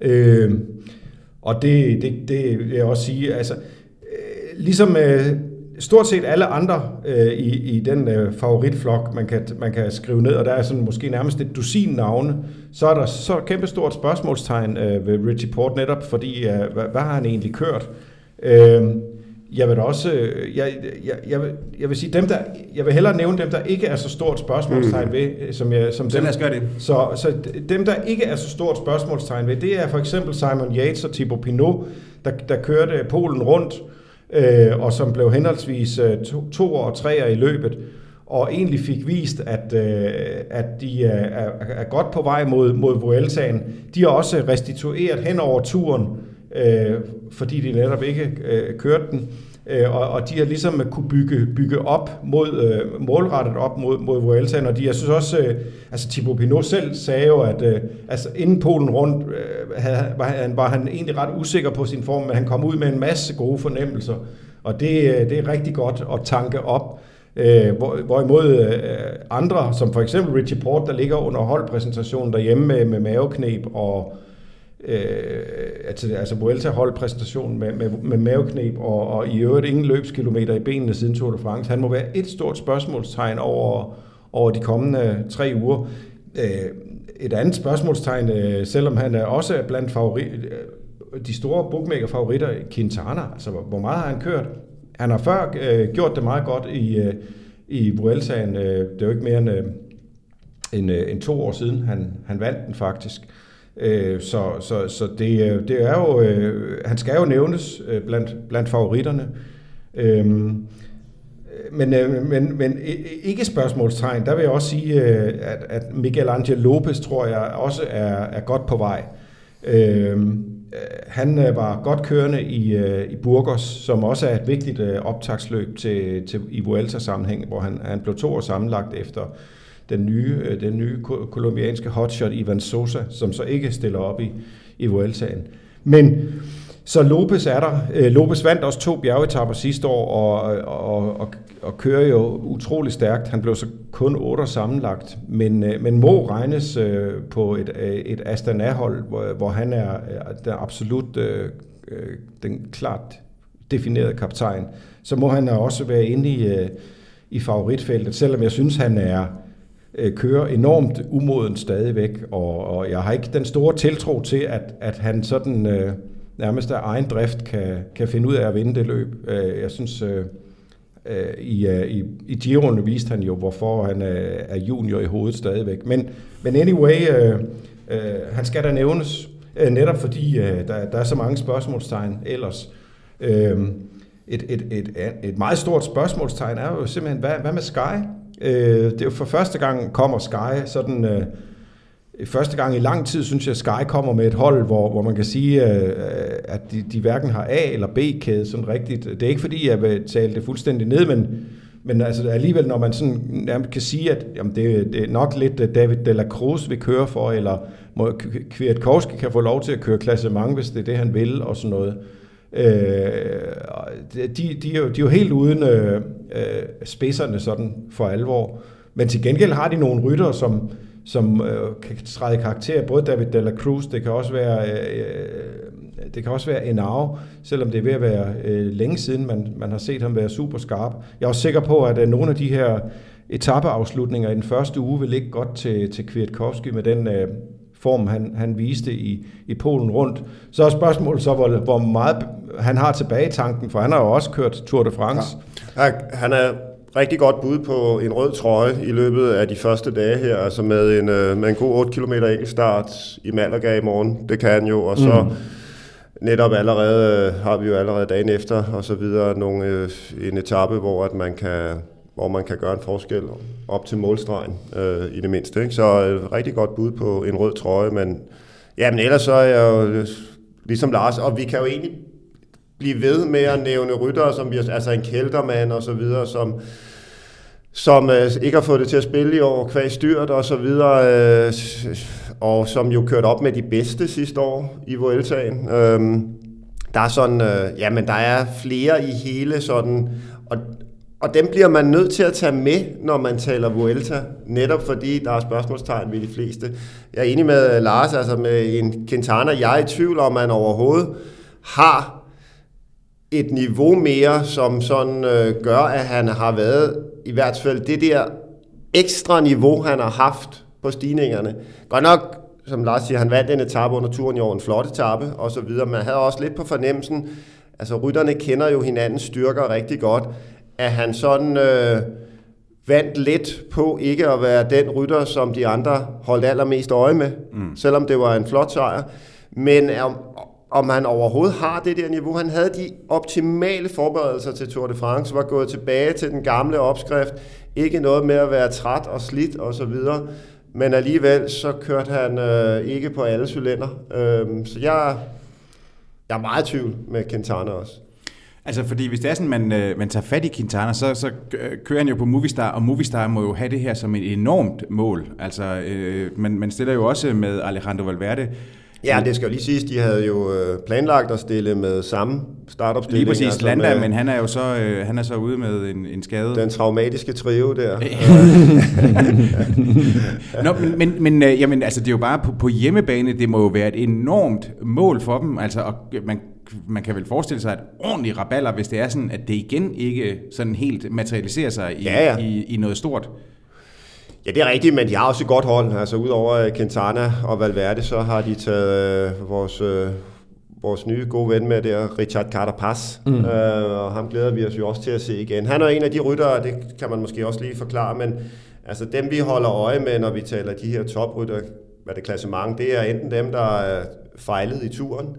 [0.00, 0.50] Øh,
[1.42, 5.26] og det, det, det vil jeg også sige, altså, øh, ligesom øh,
[5.78, 10.22] stort set alle andre øh, i, i den øh, favoritflok, man kan, man kan skrive
[10.22, 12.36] ned, og der er sådan måske nærmest et dusin navne,
[12.72, 16.72] så er der så kæmpestort kæmpe stort spørgsmålstegn øh, ved Richie Port netop, fordi øh,
[16.72, 17.90] hvad, hvad har han egentlig kørt?
[18.42, 18.82] Øh,
[19.52, 22.38] jeg vil også, øh, jeg, jeg, jeg, vil, jeg vil sige, dem der,
[22.74, 25.12] jeg vil hellere nævne dem, der ikke er så stort spørgsmålstegn mm.
[25.12, 26.62] ved, øh, som jeg, som dem, gøre det.
[26.78, 27.32] Så, så
[27.68, 31.12] dem, der ikke er så stort spørgsmålstegn ved, det er for eksempel Simon Yates og
[31.12, 31.84] Thibaut Pinot,
[32.24, 33.74] der, der kørte Polen rundt,
[34.32, 37.78] øh, og som blev henholdsvis øh, to, to og tre i løbet,
[38.26, 40.10] og egentlig fik vist, at, øh,
[40.50, 43.62] at de er, er, er godt på vej mod, mod Vueltaen.
[43.94, 46.06] De har også restitueret hen over turen,
[46.54, 49.28] øh, fordi de netop ikke øh, kørte den.
[49.70, 53.98] Øh, og, og de har ligesom kunne bygge, bygge op mod, øh, målrettet op mod,
[53.98, 55.54] mod Vueltaen, og de, jeg synes også, øh,
[55.90, 60.24] altså Thibaut Pinot selv sagde jo, at øh, altså inden Polen rundt øh, havde, var,
[60.24, 63.00] han, var han egentlig ret usikker på sin form, men han kom ud med en
[63.00, 64.14] masse gode fornemmelser,
[64.62, 67.00] og det, øh, det er rigtig godt at tanke op.
[67.36, 68.98] Øh, hvor, hvorimod øh,
[69.30, 74.16] andre, som for eksempel Richie Port, der ligger under holdpræsentationen derhjemme med, med maveknep og
[74.84, 75.42] øh,
[75.84, 80.54] altså, altså Vuelta holdt præsentationen med, med, med maveknep og, og i øvrigt ingen løbskilometer
[80.54, 81.70] i benene siden Tour de France.
[81.70, 83.94] Han må være et stort spørgsmålstegn over,
[84.32, 85.86] over de kommende tre uger.
[86.38, 86.70] Øh,
[87.20, 92.48] et andet spørgsmålstegn, øh, selvom han er også er blandt favorit, øh, de store bookmaker-favoritter,
[92.70, 94.46] Quintana, altså hvor meget har han kørt?
[94.98, 97.14] Han har før øh, gjort det meget godt i, øh,
[97.68, 98.56] i Vueltaen.
[98.56, 99.64] Øh, det er jo ikke mere end, øh,
[100.72, 103.20] end, øh, end to år siden, han, han vandt den faktisk.
[103.20, 103.28] Øh,
[103.80, 108.02] Øh, så så, så det, øh, det er jo, øh, han skal jo nævnes øh,
[108.02, 109.28] blandt, blandt favoritterne.
[109.94, 110.66] Øhm,
[111.72, 112.78] men, øh, men, men
[113.22, 117.38] ikke spørgsmålstegn, der vil jeg også sige, øh, at, at Miguel Angel Lopez, tror jeg,
[117.38, 119.02] også er, er godt på vej.
[119.64, 120.44] Øhm,
[121.06, 122.76] han var godt kørende i,
[123.10, 128.00] i Burgos, som også er et vigtigt optagsløb til, til, i Vuelta-sammenhæng, hvor han, han
[128.00, 129.22] blev to år sammenlagt efter
[129.88, 134.30] den nye, øh, den nye kolumbianske hotshot Ivan Sosa, som så ikke stiller op i,
[134.78, 135.46] i Vueltaen.
[135.84, 136.28] Men
[136.84, 137.78] så Lopez er der.
[137.94, 141.28] Øh, Lopez vandt også to bjergetapper sidste år, og, og, og,
[141.62, 143.28] og kører jo utrolig stærkt.
[143.28, 146.78] Han blev så kun otte sammenlagt, men, øh, men må regnes
[147.30, 147.70] på et,
[148.04, 149.92] et Astana-hold, hvor, hvor han er
[150.44, 151.18] den absolut
[152.42, 153.20] den klart
[153.70, 154.64] definerede kaptajn.
[155.02, 156.68] Så må han også være inde i,
[157.30, 159.26] i favoritfeltet, selvom jeg synes, han er
[159.94, 164.74] øh, kører enormt umoden stadigvæk, og, og jeg har ikke den store tiltro til, at,
[164.80, 165.92] at han sådan øh,
[166.38, 169.28] nærmest af egen drift kan, kan finde ud af at vinde det løb.
[169.28, 170.24] Øh, jeg synes, øh,
[171.06, 174.16] øh i, øh, i, i Giroen viste han jo, hvorfor han er,
[174.48, 175.86] er junior i hovedet stadigvæk.
[175.86, 176.08] Men,
[176.42, 177.40] men anyway, øh,
[177.90, 178.00] øh,
[178.32, 182.72] han skal da nævnes, øh, netop fordi øh, der, der er så mange spørgsmålstegn ellers.
[183.20, 183.58] Øh,
[184.28, 184.90] et, et, et,
[185.22, 188.17] et meget stort spørgsmålstegn er jo simpelthen, hvad, hvad med Sky?
[188.40, 191.04] Øh, det er for første gang kommer Sky sådan...
[191.04, 191.22] Øh,
[192.24, 195.14] første gang i lang tid, synes jeg, Sky kommer med et hold, hvor, hvor man
[195.14, 195.94] kan sige, øh, øh,
[196.44, 199.04] at de, de hverken har A- eller B-kæde sådan rigtigt.
[199.04, 201.46] Det er ikke fordi, jeg vil tale det fuldstændig ned, men,
[201.84, 205.36] men altså alligevel, når man sådan nærmest kan sige, at jamen, det, det er nok
[205.36, 207.58] lidt øh, David de la Cruz vi kører for, eller
[208.50, 211.56] Kwiatkowski kan få lov til at køre klassement, hvis det er det, han vil, og
[211.56, 211.88] sådan noget.
[211.88, 212.17] Øh,
[212.52, 212.62] Øh,
[214.14, 218.58] de, de, er jo, de er jo helt uden øh, øh, spidserne sådan for alvor.
[218.94, 220.70] Men til gengæld har de nogle rytter, som,
[221.04, 222.86] som øh, kan træde karakter.
[222.86, 224.70] Både David de Cruz, det kan også være...
[224.70, 225.28] Øh, øh
[226.14, 229.48] det kan også være Enau, selvom det er ved at være øh, længe siden, man,
[229.56, 230.92] man har set ham være super skarp.
[231.20, 232.78] Jeg er også sikker på, at øh, nogle af de her
[233.28, 237.28] etapeafslutninger i den første uge vil ligge godt til, til Kwiatkowski med den øh,
[237.74, 240.24] form, han, han viste i, i Polen rundt.
[240.50, 242.26] Så er spørgsmålet så, hvor, hvor meget
[242.58, 245.36] han har tilbage i tanken, for han har jo også kørt Tour de France.
[245.76, 245.90] Ja.
[246.12, 246.52] Han er
[246.96, 250.62] rigtig godt bud på en rød trøje i løbet af de første dage her, altså
[250.62, 252.90] med en, øh, med en god 8 km enkeltstart
[253.24, 254.28] i Malaga i morgen.
[254.28, 255.36] Det kan han jo, og så mm.
[256.20, 259.90] netop allerede øh, har vi jo allerede dagen efter og så videre nogle, øh,
[260.30, 261.82] en etape, hvor at man kan
[262.14, 263.22] hvor man kan gøre en forskel
[263.68, 265.62] op til målstregen øh, i det mindste.
[265.62, 265.74] Ikke?
[265.74, 268.20] Så øh, rigtig godt bud på en rød trøje, men,
[268.78, 270.04] ja, men ellers så er jeg jo
[270.64, 271.92] ligesom Lars, og vi kan jo egentlig
[272.78, 276.60] blive ved med at nævne ryttere, som vi, altså en kældermand og så videre, som,
[277.72, 280.56] som øh, ikke har fået det til at spille i år, kvæg styrt og så
[280.56, 281.06] videre,
[281.46, 281.52] øh,
[282.40, 285.68] og som jo kørte op med de bedste sidste år i Vueltaen.
[285.68, 286.00] Øh,
[286.94, 290.08] der er sådan, øh, ja, men der er flere i hele sådan,
[290.46, 290.56] og,
[291.20, 295.18] og dem bliver man nødt til at tage med, når man taler Vuelta, netop fordi
[295.18, 296.72] der er spørgsmålstegn ved de fleste.
[297.14, 300.50] Jeg er enig med Lars, altså med en Quintana, jeg er i tvivl om, man
[300.50, 301.08] overhovedet
[301.64, 302.17] har
[303.30, 308.00] et niveau mere, som sådan øh, gør, at han har været i hvert fald det
[308.00, 308.24] der
[308.94, 311.54] ekstra niveau, han har haft på stigningerne.
[311.88, 312.36] Godt nok,
[312.66, 315.50] som Lars siger, han vandt en etape under turen i år, en flot etape og
[315.50, 317.28] så videre, men han havde også lidt på fornemmelsen,
[317.78, 320.24] altså rytterne kender jo hinandens styrker rigtig godt,
[320.78, 322.02] at han sådan øh,
[322.86, 327.30] vandt lidt på ikke at være den rytter, som de andre holdt allermest øje med,
[327.52, 327.76] mm.
[327.76, 329.02] selvom det var en flot sejr.
[329.50, 330.16] Men om,
[330.70, 332.36] om han overhovedet har det der niveau.
[332.36, 336.78] Han havde de optimale forberedelser til Tour de France, var gået tilbage til den gamle
[336.78, 337.34] opskrift.
[337.76, 340.26] Ikke noget med at være træt og slidt og så videre.
[340.72, 343.88] Men alligevel så kørte han øh, ikke på alle cylinder.
[344.14, 345.16] Øh, så jeg,
[346.28, 347.92] jeg er meget i tvivl med Quintana også.
[348.64, 351.30] Altså, fordi hvis det er sådan, man, øh, man tager fat i Quintana, så, så
[351.54, 354.32] øh, kører han jo på Movistar, og Movistar må jo have det her som et
[354.32, 355.26] enormt mål.
[355.38, 358.48] Altså, øh, man, man stiller jo også med Alejandro Valverde.
[359.04, 362.40] Ja, det skal jo lige siges, de havde jo øh, planlagt at stille med samme
[362.68, 363.18] startopstilling.
[363.18, 365.58] Lige præcis, altså Landa, med, men han er jo så, øh, han er så ude
[365.58, 366.54] med en, en skade.
[366.54, 367.98] Den traumatiske trio der.
[370.64, 373.60] Nå, men, men, men jamen, altså, det er jo bare på, på hjemmebane, det må
[373.60, 375.58] jo være et enormt mål for dem.
[375.58, 376.40] Altså, og man
[376.88, 379.94] man kan vel forestille sig et ordentligt raballer, hvis det er sådan, at det igen
[379.94, 382.36] ikke sådan helt materialiserer sig i, ja, ja.
[382.36, 383.30] i, i noget stort.
[384.48, 385.92] Ja, det er rigtigt, men de har også et godt hold.
[385.96, 390.08] Altså udover Quintana og Valverde, så har de taget øh, vores, øh,
[390.82, 393.18] vores nye gode ven med der, Richard Carapaz.
[393.26, 393.44] Mm.
[393.44, 395.66] Øh, og ham glæder vi os jo også til at se igen.
[395.66, 398.34] Han er en af de ryttere, det kan man måske også lige forklare, men
[398.86, 401.60] altså dem vi holder øje med, når vi taler de her toprytter,
[402.04, 404.04] hvad det klassement, det er enten dem, der er
[404.36, 405.36] fejlet i turen,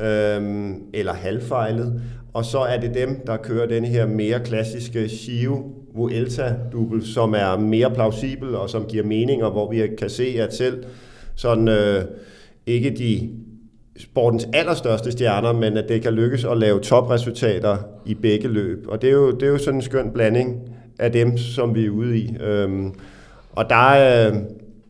[0.00, 2.02] øhm, eller halvfejlet.
[2.32, 7.34] Og så er det dem, der kører den her mere klassiske Shio Vuelta dubbel, som
[7.34, 10.84] er mere plausibel og som giver mening, og hvor vi kan se, at selv
[11.34, 12.04] sådan øh,
[12.66, 13.30] ikke de
[13.98, 17.76] sportens allerstørste stjerner, men at det kan lykkes at lave topresultater
[18.06, 18.86] i begge løb.
[18.88, 20.60] Og det er jo, det er jo sådan en skøn blanding
[20.98, 22.36] af dem, som vi er ude i.
[22.40, 22.94] Øhm,
[23.52, 24.36] og der er, øh,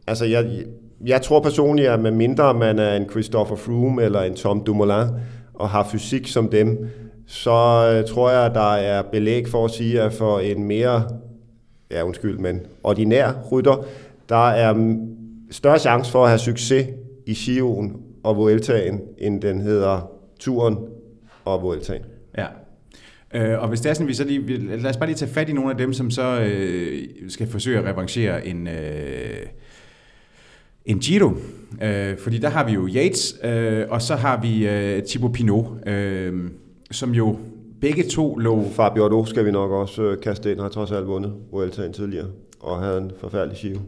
[0.07, 0.65] altså jeg,
[1.07, 5.07] jeg tror personligt, at med mindre man er en Christopher Froome eller en Tom Dumoulin
[5.55, 6.87] og har fysik som dem,
[7.27, 11.09] så øh, tror jeg, at der er belæg for at sige, at for en mere,
[11.91, 13.85] ja undskyld, men ordinær rytter,
[14.29, 14.97] der er
[15.51, 16.87] større chance for at have succes
[17.27, 20.79] i Sion og Vueltaen, end den hedder Turen
[21.45, 22.03] og Vueltaen.
[22.39, 22.47] Ja.
[23.35, 25.49] Øh, og hvis det er sådan, vi så lige, lad os bare lige tage fat
[25.49, 29.47] i nogle af dem, som så øh, skal forsøge at revanchere en, øh,
[30.85, 31.31] en Giro,
[31.83, 35.89] øh, fordi der har vi jo Yates, øh, og så har vi øh, Thibaut Pinot,
[35.89, 36.51] øh,
[36.93, 37.37] som jo
[37.81, 38.65] begge to lå...
[38.73, 42.27] Fabio Ardo skal vi nok også øh, kaste ind, har trods alt vundet Vueltaen tidligere,
[42.61, 43.81] og havde en forfærdelig Giro.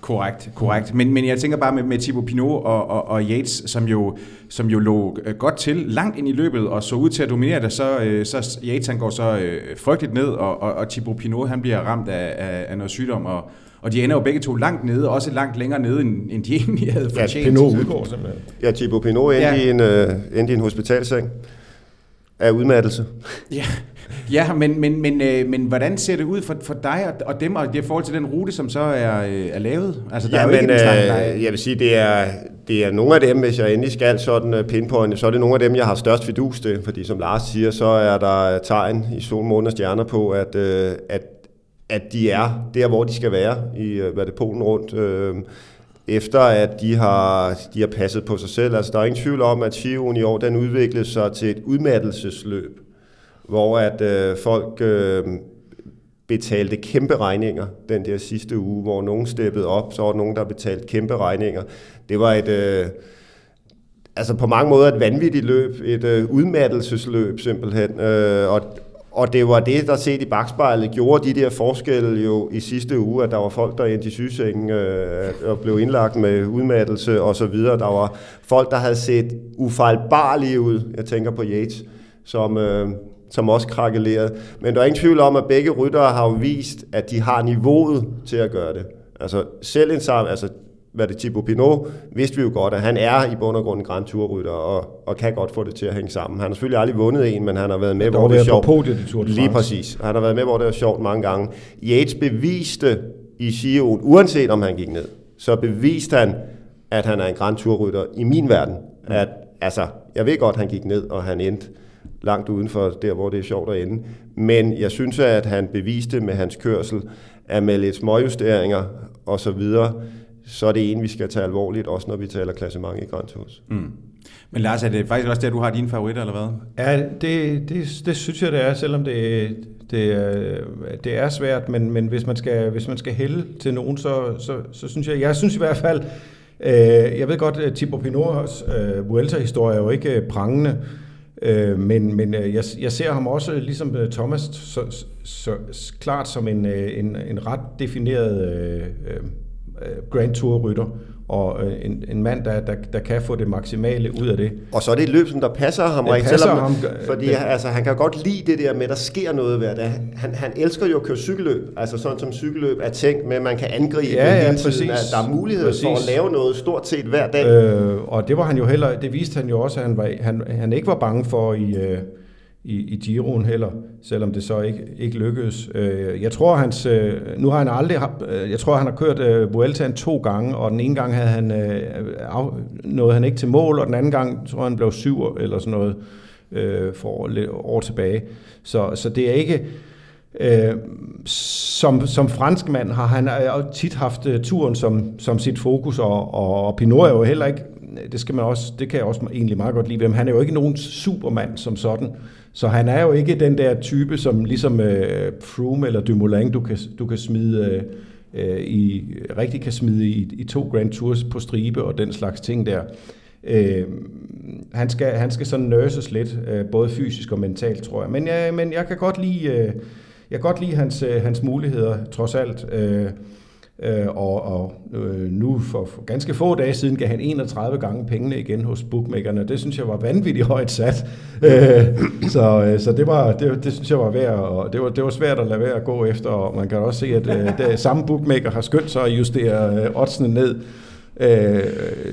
[0.00, 0.94] Korrekt, korrekt.
[0.94, 4.16] Men, men jeg tænker bare med, med Thibaut Pinot og, og, og Yates, som jo,
[4.48, 7.30] som jo lå øh, godt til langt ind i løbet og så ud til at
[7.30, 10.88] dominere det, så, øh, så Yates han går så øh, frygteligt ned, og, og, og
[10.88, 13.50] Thibaut Pinot han bliver ramt af, af, af noget sygdom, og,
[13.82, 16.54] og de ender jo begge to langt nede, også langt længere nede, end, end de
[16.56, 17.46] egentlig havde fortjent.
[17.46, 18.42] Ja, Pinot udgår simpelthen.
[18.62, 19.54] Ja, Thibaut Pinot endte, ja.
[19.54, 21.30] i en, uh, endte i en hospitalseng
[22.42, 23.04] af udmattelse.
[23.52, 23.64] Ja,
[24.32, 27.40] ja men, men, men, øh, men hvordan ser det ud for, for dig og, og
[27.40, 30.02] dem, og i forhold til den rute, som så er, øh, er lavet?
[30.12, 32.26] Altså, der ja, er jo men, ikke øh, jeg vil sige, det er,
[32.68, 35.40] det er nogle af dem, hvis jeg endelig skal sådan øh, pinpointe, så er det
[35.40, 38.58] nogle af dem, jeg har størst fidus til, fordi som Lars siger, så er der
[38.58, 41.22] tegn i sol, måne og stjerner på, at, øh, at
[41.88, 45.34] at de er der, hvor de skal være i øh, hvad det Polen rundt, øh,
[46.08, 48.74] efter at de har, de har passet på sig selv.
[48.74, 51.62] Altså, der er ingen tvivl om, at Chiron i år den udviklede sig til et
[51.64, 52.80] udmattelsesløb,
[53.48, 55.24] hvor at øh, folk øh,
[56.26, 60.36] betalte kæmpe regninger den der sidste uge, hvor nogen steppede op, så var der nogen,
[60.36, 61.62] der betalte kæmpe regninger.
[62.08, 62.48] Det var et...
[62.48, 62.86] Øh,
[64.16, 68.00] altså på mange måder et vanvittigt løb, et øh, udmattelsesløb simpelthen.
[68.00, 68.78] Øh, og,
[69.12, 72.98] og det var det, der set i bagspejlet, gjorde de der forskelle jo i sidste
[72.98, 77.22] uge, at der var folk, der endte i sygesengen øh, og blev indlagt med udmattelse
[77.22, 77.78] og så videre.
[77.78, 80.80] Der var folk, der havde set ufejlbarlige ud.
[80.96, 81.84] Jeg tænker på Yates,
[82.24, 82.88] som, øh,
[83.30, 84.34] som også krakkelerede.
[84.60, 87.42] Men der er ingen tvivl om, at begge ryttere har jo vist, at de har
[87.42, 88.86] niveauet til at gøre det.
[89.20, 90.48] Altså selv en sammen, altså
[90.92, 93.80] hvad det Thibaut Pinot, vidste vi jo godt, at han er i bund og grund
[93.80, 96.40] en Grand Tour-rytter, og, og kan godt få det til at hænge sammen.
[96.40, 98.64] Han har selvfølgelig aldrig vundet en, men han har været med, hvor det er sjovt.
[98.64, 99.98] Podiet i Tour de Lige præcis.
[100.02, 101.48] Han har været med, hvor det er sjovt mange gange.
[101.82, 102.98] Yates beviste
[103.38, 106.34] i Giroen, uanset om han gik ned, så beviste han,
[106.90, 108.74] at han er en Grand Tour-rytter i min verden.
[109.06, 109.28] At,
[109.60, 111.66] altså, jeg ved godt, at han gik ned, og han endte
[112.22, 114.02] langt uden for der, hvor det er sjovt at ende.
[114.36, 117.02] Men jeg synes, at han beviste med hans kørsel,
[117.48, 118.84] at med lidt småjusteringer
[119.26, 119.92] og så videre,
[120.52, 123.26] så er det en, vi skal tage alvorligt, også når vi taler klassement i Grand
[123.26, 123.62] Tours.
[123.68, 123.90] Mm.
[124.50, 126.86] Men Lars, er det faktisk også der, du har dine favoritter, eller hvad?
[126.86, 129.56] Ja, det, det, det synes jeg, det er, selvom det,
[129.90, 130.64] det,
[131.04, 134.34] det er svært, men, men hvis, man skal, hvis man skal hælde til nogen, så,
[134.38, 136.02] så, så synes jeg, jeg synes i hvert fald,
[136.60, 140.78] øh, jeg ved godt, at Thibaut Pinots øh, Vuelta-historie er jo ikke øh, prangende,
[141.42, 144.80] øh, men, men øh, jeg, jeg ser ham også, ligesom øh, Thomas, så,
[145.24, 149.20] så, så klart som en, en, en ret defineret øh,
[150.10, 150.84] Grand Tour-rytter,
[151.28, 154.52] og en, en mand, der, der, der kan få det maksimale ud af det.
[154.72, 156.74] Og så er det et løb, som der passer ham, det passer selvom, ham
[157.06, 159.74] fordi det, altså, han kan godt lide det der med, at der sker noget hver
[159.74, 159.92] dag.
[160.16, 163.42] Han, han elsker jo at køre cykelløb, altså sådan som cykelløb er tænkt med, at
[163.42, 165.82] man kan angribe ja, ja, præcis, tiden, at der er mulighed præcis.
[165.82, 167.46] for at lave noget stort set hver dag.
[167.46, 170.08] Øh, og det var han jo heller, det viste han jo også, at han, var,
[170.20, 171.74] han, han ikke var bange for i...
[171.76, 171.98] Øh,
[172.64, 173.70] i, i Giroen heller,
[174.02, 175.70] selvom det så ikke, ikke lykkedes.
[175.74, 177.98] Øh, jeg tror, hans, øh, nu har han aldrig,
[178.28, 181.28] øh, jeg tror, han har kørt øh, Vueltaen to gange, og den ene gang havde
[181.28, 181.82] han, øh,
[182.84, 185.58] nåede han ikke til mål, og den anden gang tror jeg, han blev syv eller
[185.58, 185.96] sådan noget
[186.52, 188.22] øh, for år tilbage.
[188.62, 189.66] Så, så det er ikke,
[190.40, 190.74] Øh,
[191.24, 193.28] som, som franskmand har han
[193.74, 197.62] tit haft turen som, som sit fokus, og, og, og Pinot er jo heller ikke,
[198.12, 200.32] det skal man også, det kan jeg også egentlig meget godt lide, men han er
[200.32, 202.10] jo ikke nogen supermand som sådan.
[202.52, 206.60] Så han er jo ikke den der type, som ligesom øh, Froome eller Dumoulin, du
[206.60, 207.82] kan, du kan smide øh,
[208.34, 212.40] øh, i, rigtig kan smide i, i to Grand Tours på stribe og den slags
[212.40, 212.82] ting der.
[213.44, 213.84] Øh,
[214.72, 218.10] han, skal, han skal sådan nurses lidt, øh, både fysisk og mentalt, tror jeg.
[218.10, 219.66] Men, jeg, men jeg kan godt lide, øh,
[220.30, 222.66] jeg kan godt lide hans, øh, hans muligheder, trods alt.
[222.72, 223.10] Øh,
[223.82, 228.06] Øh, og og øh, nu for, for ganske få dage siden gav han 31 gange
[228.06, 229.48] pengene igen hos bookmakerne.
[229.48, 231.06] Det synes jeg var vanvittigt højt sat.
[231.42, 234.88] Øh, så øh, så det, var, det, det synes jeg var værd, og det var,
[234.88, 237.26] det var svært at lade være at gå efter, og man kan også se, at
[237.26, 240.60] øh, det, samme bookmaker har skyndt sig at justere øh, oddsene ned.
[241.20, 241.62] Øh,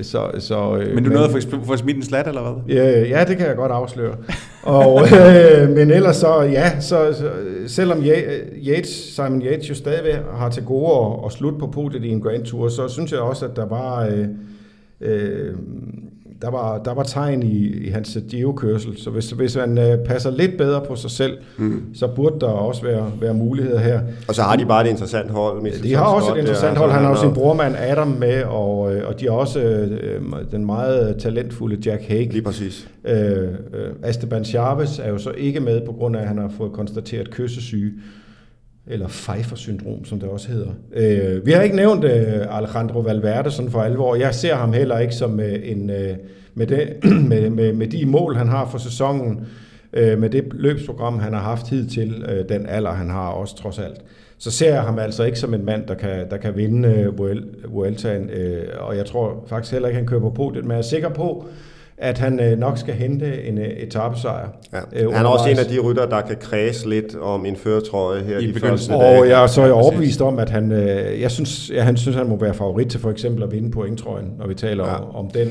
[0.02, 2.76] så, så, øh, men du nåede at få, få smidt en slat, eller hvad?
[2.76, 4.14] Ja, ja, det kan jeg godt afsløre
[4.62, 7.30] og, øh, men ellers så, ja, så, så
[7.66, 8.02] selvom
[8.66, 12.20] Yates, Simon Yates jo stadigvæk har til gode at, at slutte på podiet i en
[12.20, 14.06] Grand Tour, så synes jeg også, at der var...
[14.06, 14.26] Øh,
[15.00, 15.54] øh,
[16.42, 20.30] der var, der var tegn i, i hans geokørsel, så hvis, hvis han øh, passer
[20.30, 21.82] lidt bedre på sig selv, mm.
[21.94, 24.00] så burde der også være, være muligheder her.
[24.28, 25.62] Og så har de bare et interessant hold.
[25.62, 26.90] Med de har også et interessant hold.
[26.90, 30.22] Han har jo sin brormand Adam med, og, øh, og de har også øh,
[30.52, 32.32] den meget talentfulde Jack Hague.
[32.32, 32.88] Lige præcis.
[33.04, 36.52] Øh, øh, Esteban Chavez er jo så ikke med, på grund af, at han har
[36.58, 37.92] fået konstateret kyssesyge
[38.90, 40.70] eller Pfeiffer-syndrom, som det også hedder.
[40.92, 44.14] Øh, vi har ikke nævnt øh, Alejandro Valverde sådan for alvor.
[44.14, 46.16] Jeg ser ham heller ikke som øh, en, øh,
[46.54, 46.96] med, det,
[47.30, 49.46] med, med, med de mål, han har for sæsonen,
[49.92, 53.78] øh, med det løbsprogram, han har haft hidtil, øh, den alder, han har også trods
[53.78, 54.00] alt.
[54.38, 57.18] Så ser jeg ham altså ikke som en mand, der kan, der kan vinde øh,
[57.74, 60.82] Vueltaen, øh, og jeg tror faktisk heller ikke, han kører på podiet, men jeg er
[60.82, 61.46] sikker på,
[62.00, 64.48] at han øh, nok skal hente en øh, etappesejr.
[64.72, 64.78] Ja.
[64.92, 68.22] Øh, han er også en af de rytter, der kan kredse lidt om en føretrøje
[68.22, 69.28] her i de første Og dage.
[69.28, 72.26] jeg er så er overbevist om, at han, øh, jeg synes, ja, han synes, han
[72.26, 74.94] må være favorit til for eksempel at vinde pointtrøjen, når vi taler ja.
[74.94, 75.48] om, om den.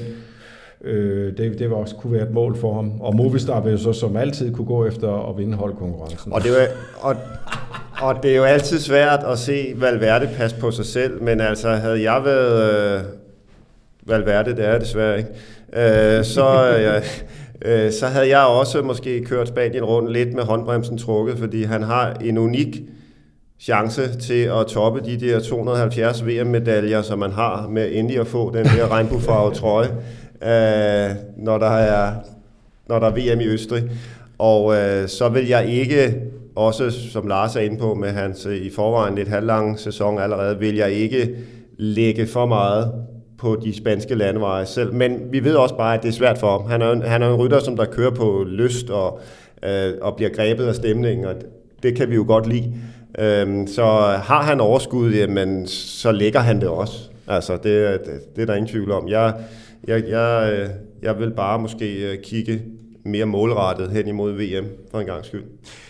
[0.84, 3.02] Øh, det, det var også kunne være et mål for ham.
[3.02, 6.34] Og Movistar vil jo så som altid kunne gå efter at vinde holdkonkurrencen.
[6.34, 6.68] Og det, var,
[7.10, 7.16] og,
[8.02, 11.70] og det er jo altid svært at se Valverde passe på sig selv, men altså
[11.70, 13.04] havde jeg været øh,
[14.06, 15.30] Valverde, det er desværre ikke,
[15.74, 17.04] øh, så, øh,
[17.62, 21.84] øh, så havde jeg også måske kørt Spanien rundt lidt med håndbremsen trukket, fordi han
[21.84, 22.82] har en unik
[23.60, 28.54] chance til at toppe de der 270 VM-medaljer, som man har med endelig at få
[28.54, 29.88] den der regnbuefarvede trøje,
[30.42, 32.14] øh, når, der er,
[32.88, 33.84] når der er VM i Østrig.
[34.38, 36.22] Og øh, så vil jeg ikke,
[36.56, 40.60] også som Lars er inde på med hans øh, i forvejen lidt halvlange sæson allerede,
[40.60, 41.36] vil jeg ikke
[41.78, 42.92] lægge for meget
[43.40, 44.94] på de spanske landeveje selv.
[44.94, 46.70] Men vi ved også bare, at det er svært for ham.
[46.70, 49.20] Han er, en, han er en rytter, som der kører på lyst og,
[49.64, 51.36] øh, og bliver grebet af stemningen, og
[51.84, 52.74] det kan vi jo godt lide.
[53.20, 53.84] Øh, så
[54.24, 57.10] har han overskud, jamen, så lægger han det også.
[57.28, 59.08] Altså, det, det, det er der ingen tvivl om.
[59.08, 59.34] Jeg,
[59.88, 60.70] jeg, jeg, øh,
[61.02, 62.62] jeg vil bare måske øh, kigge
[63.06, 65.44] mere målrettet hen imod VM for en gang skyld.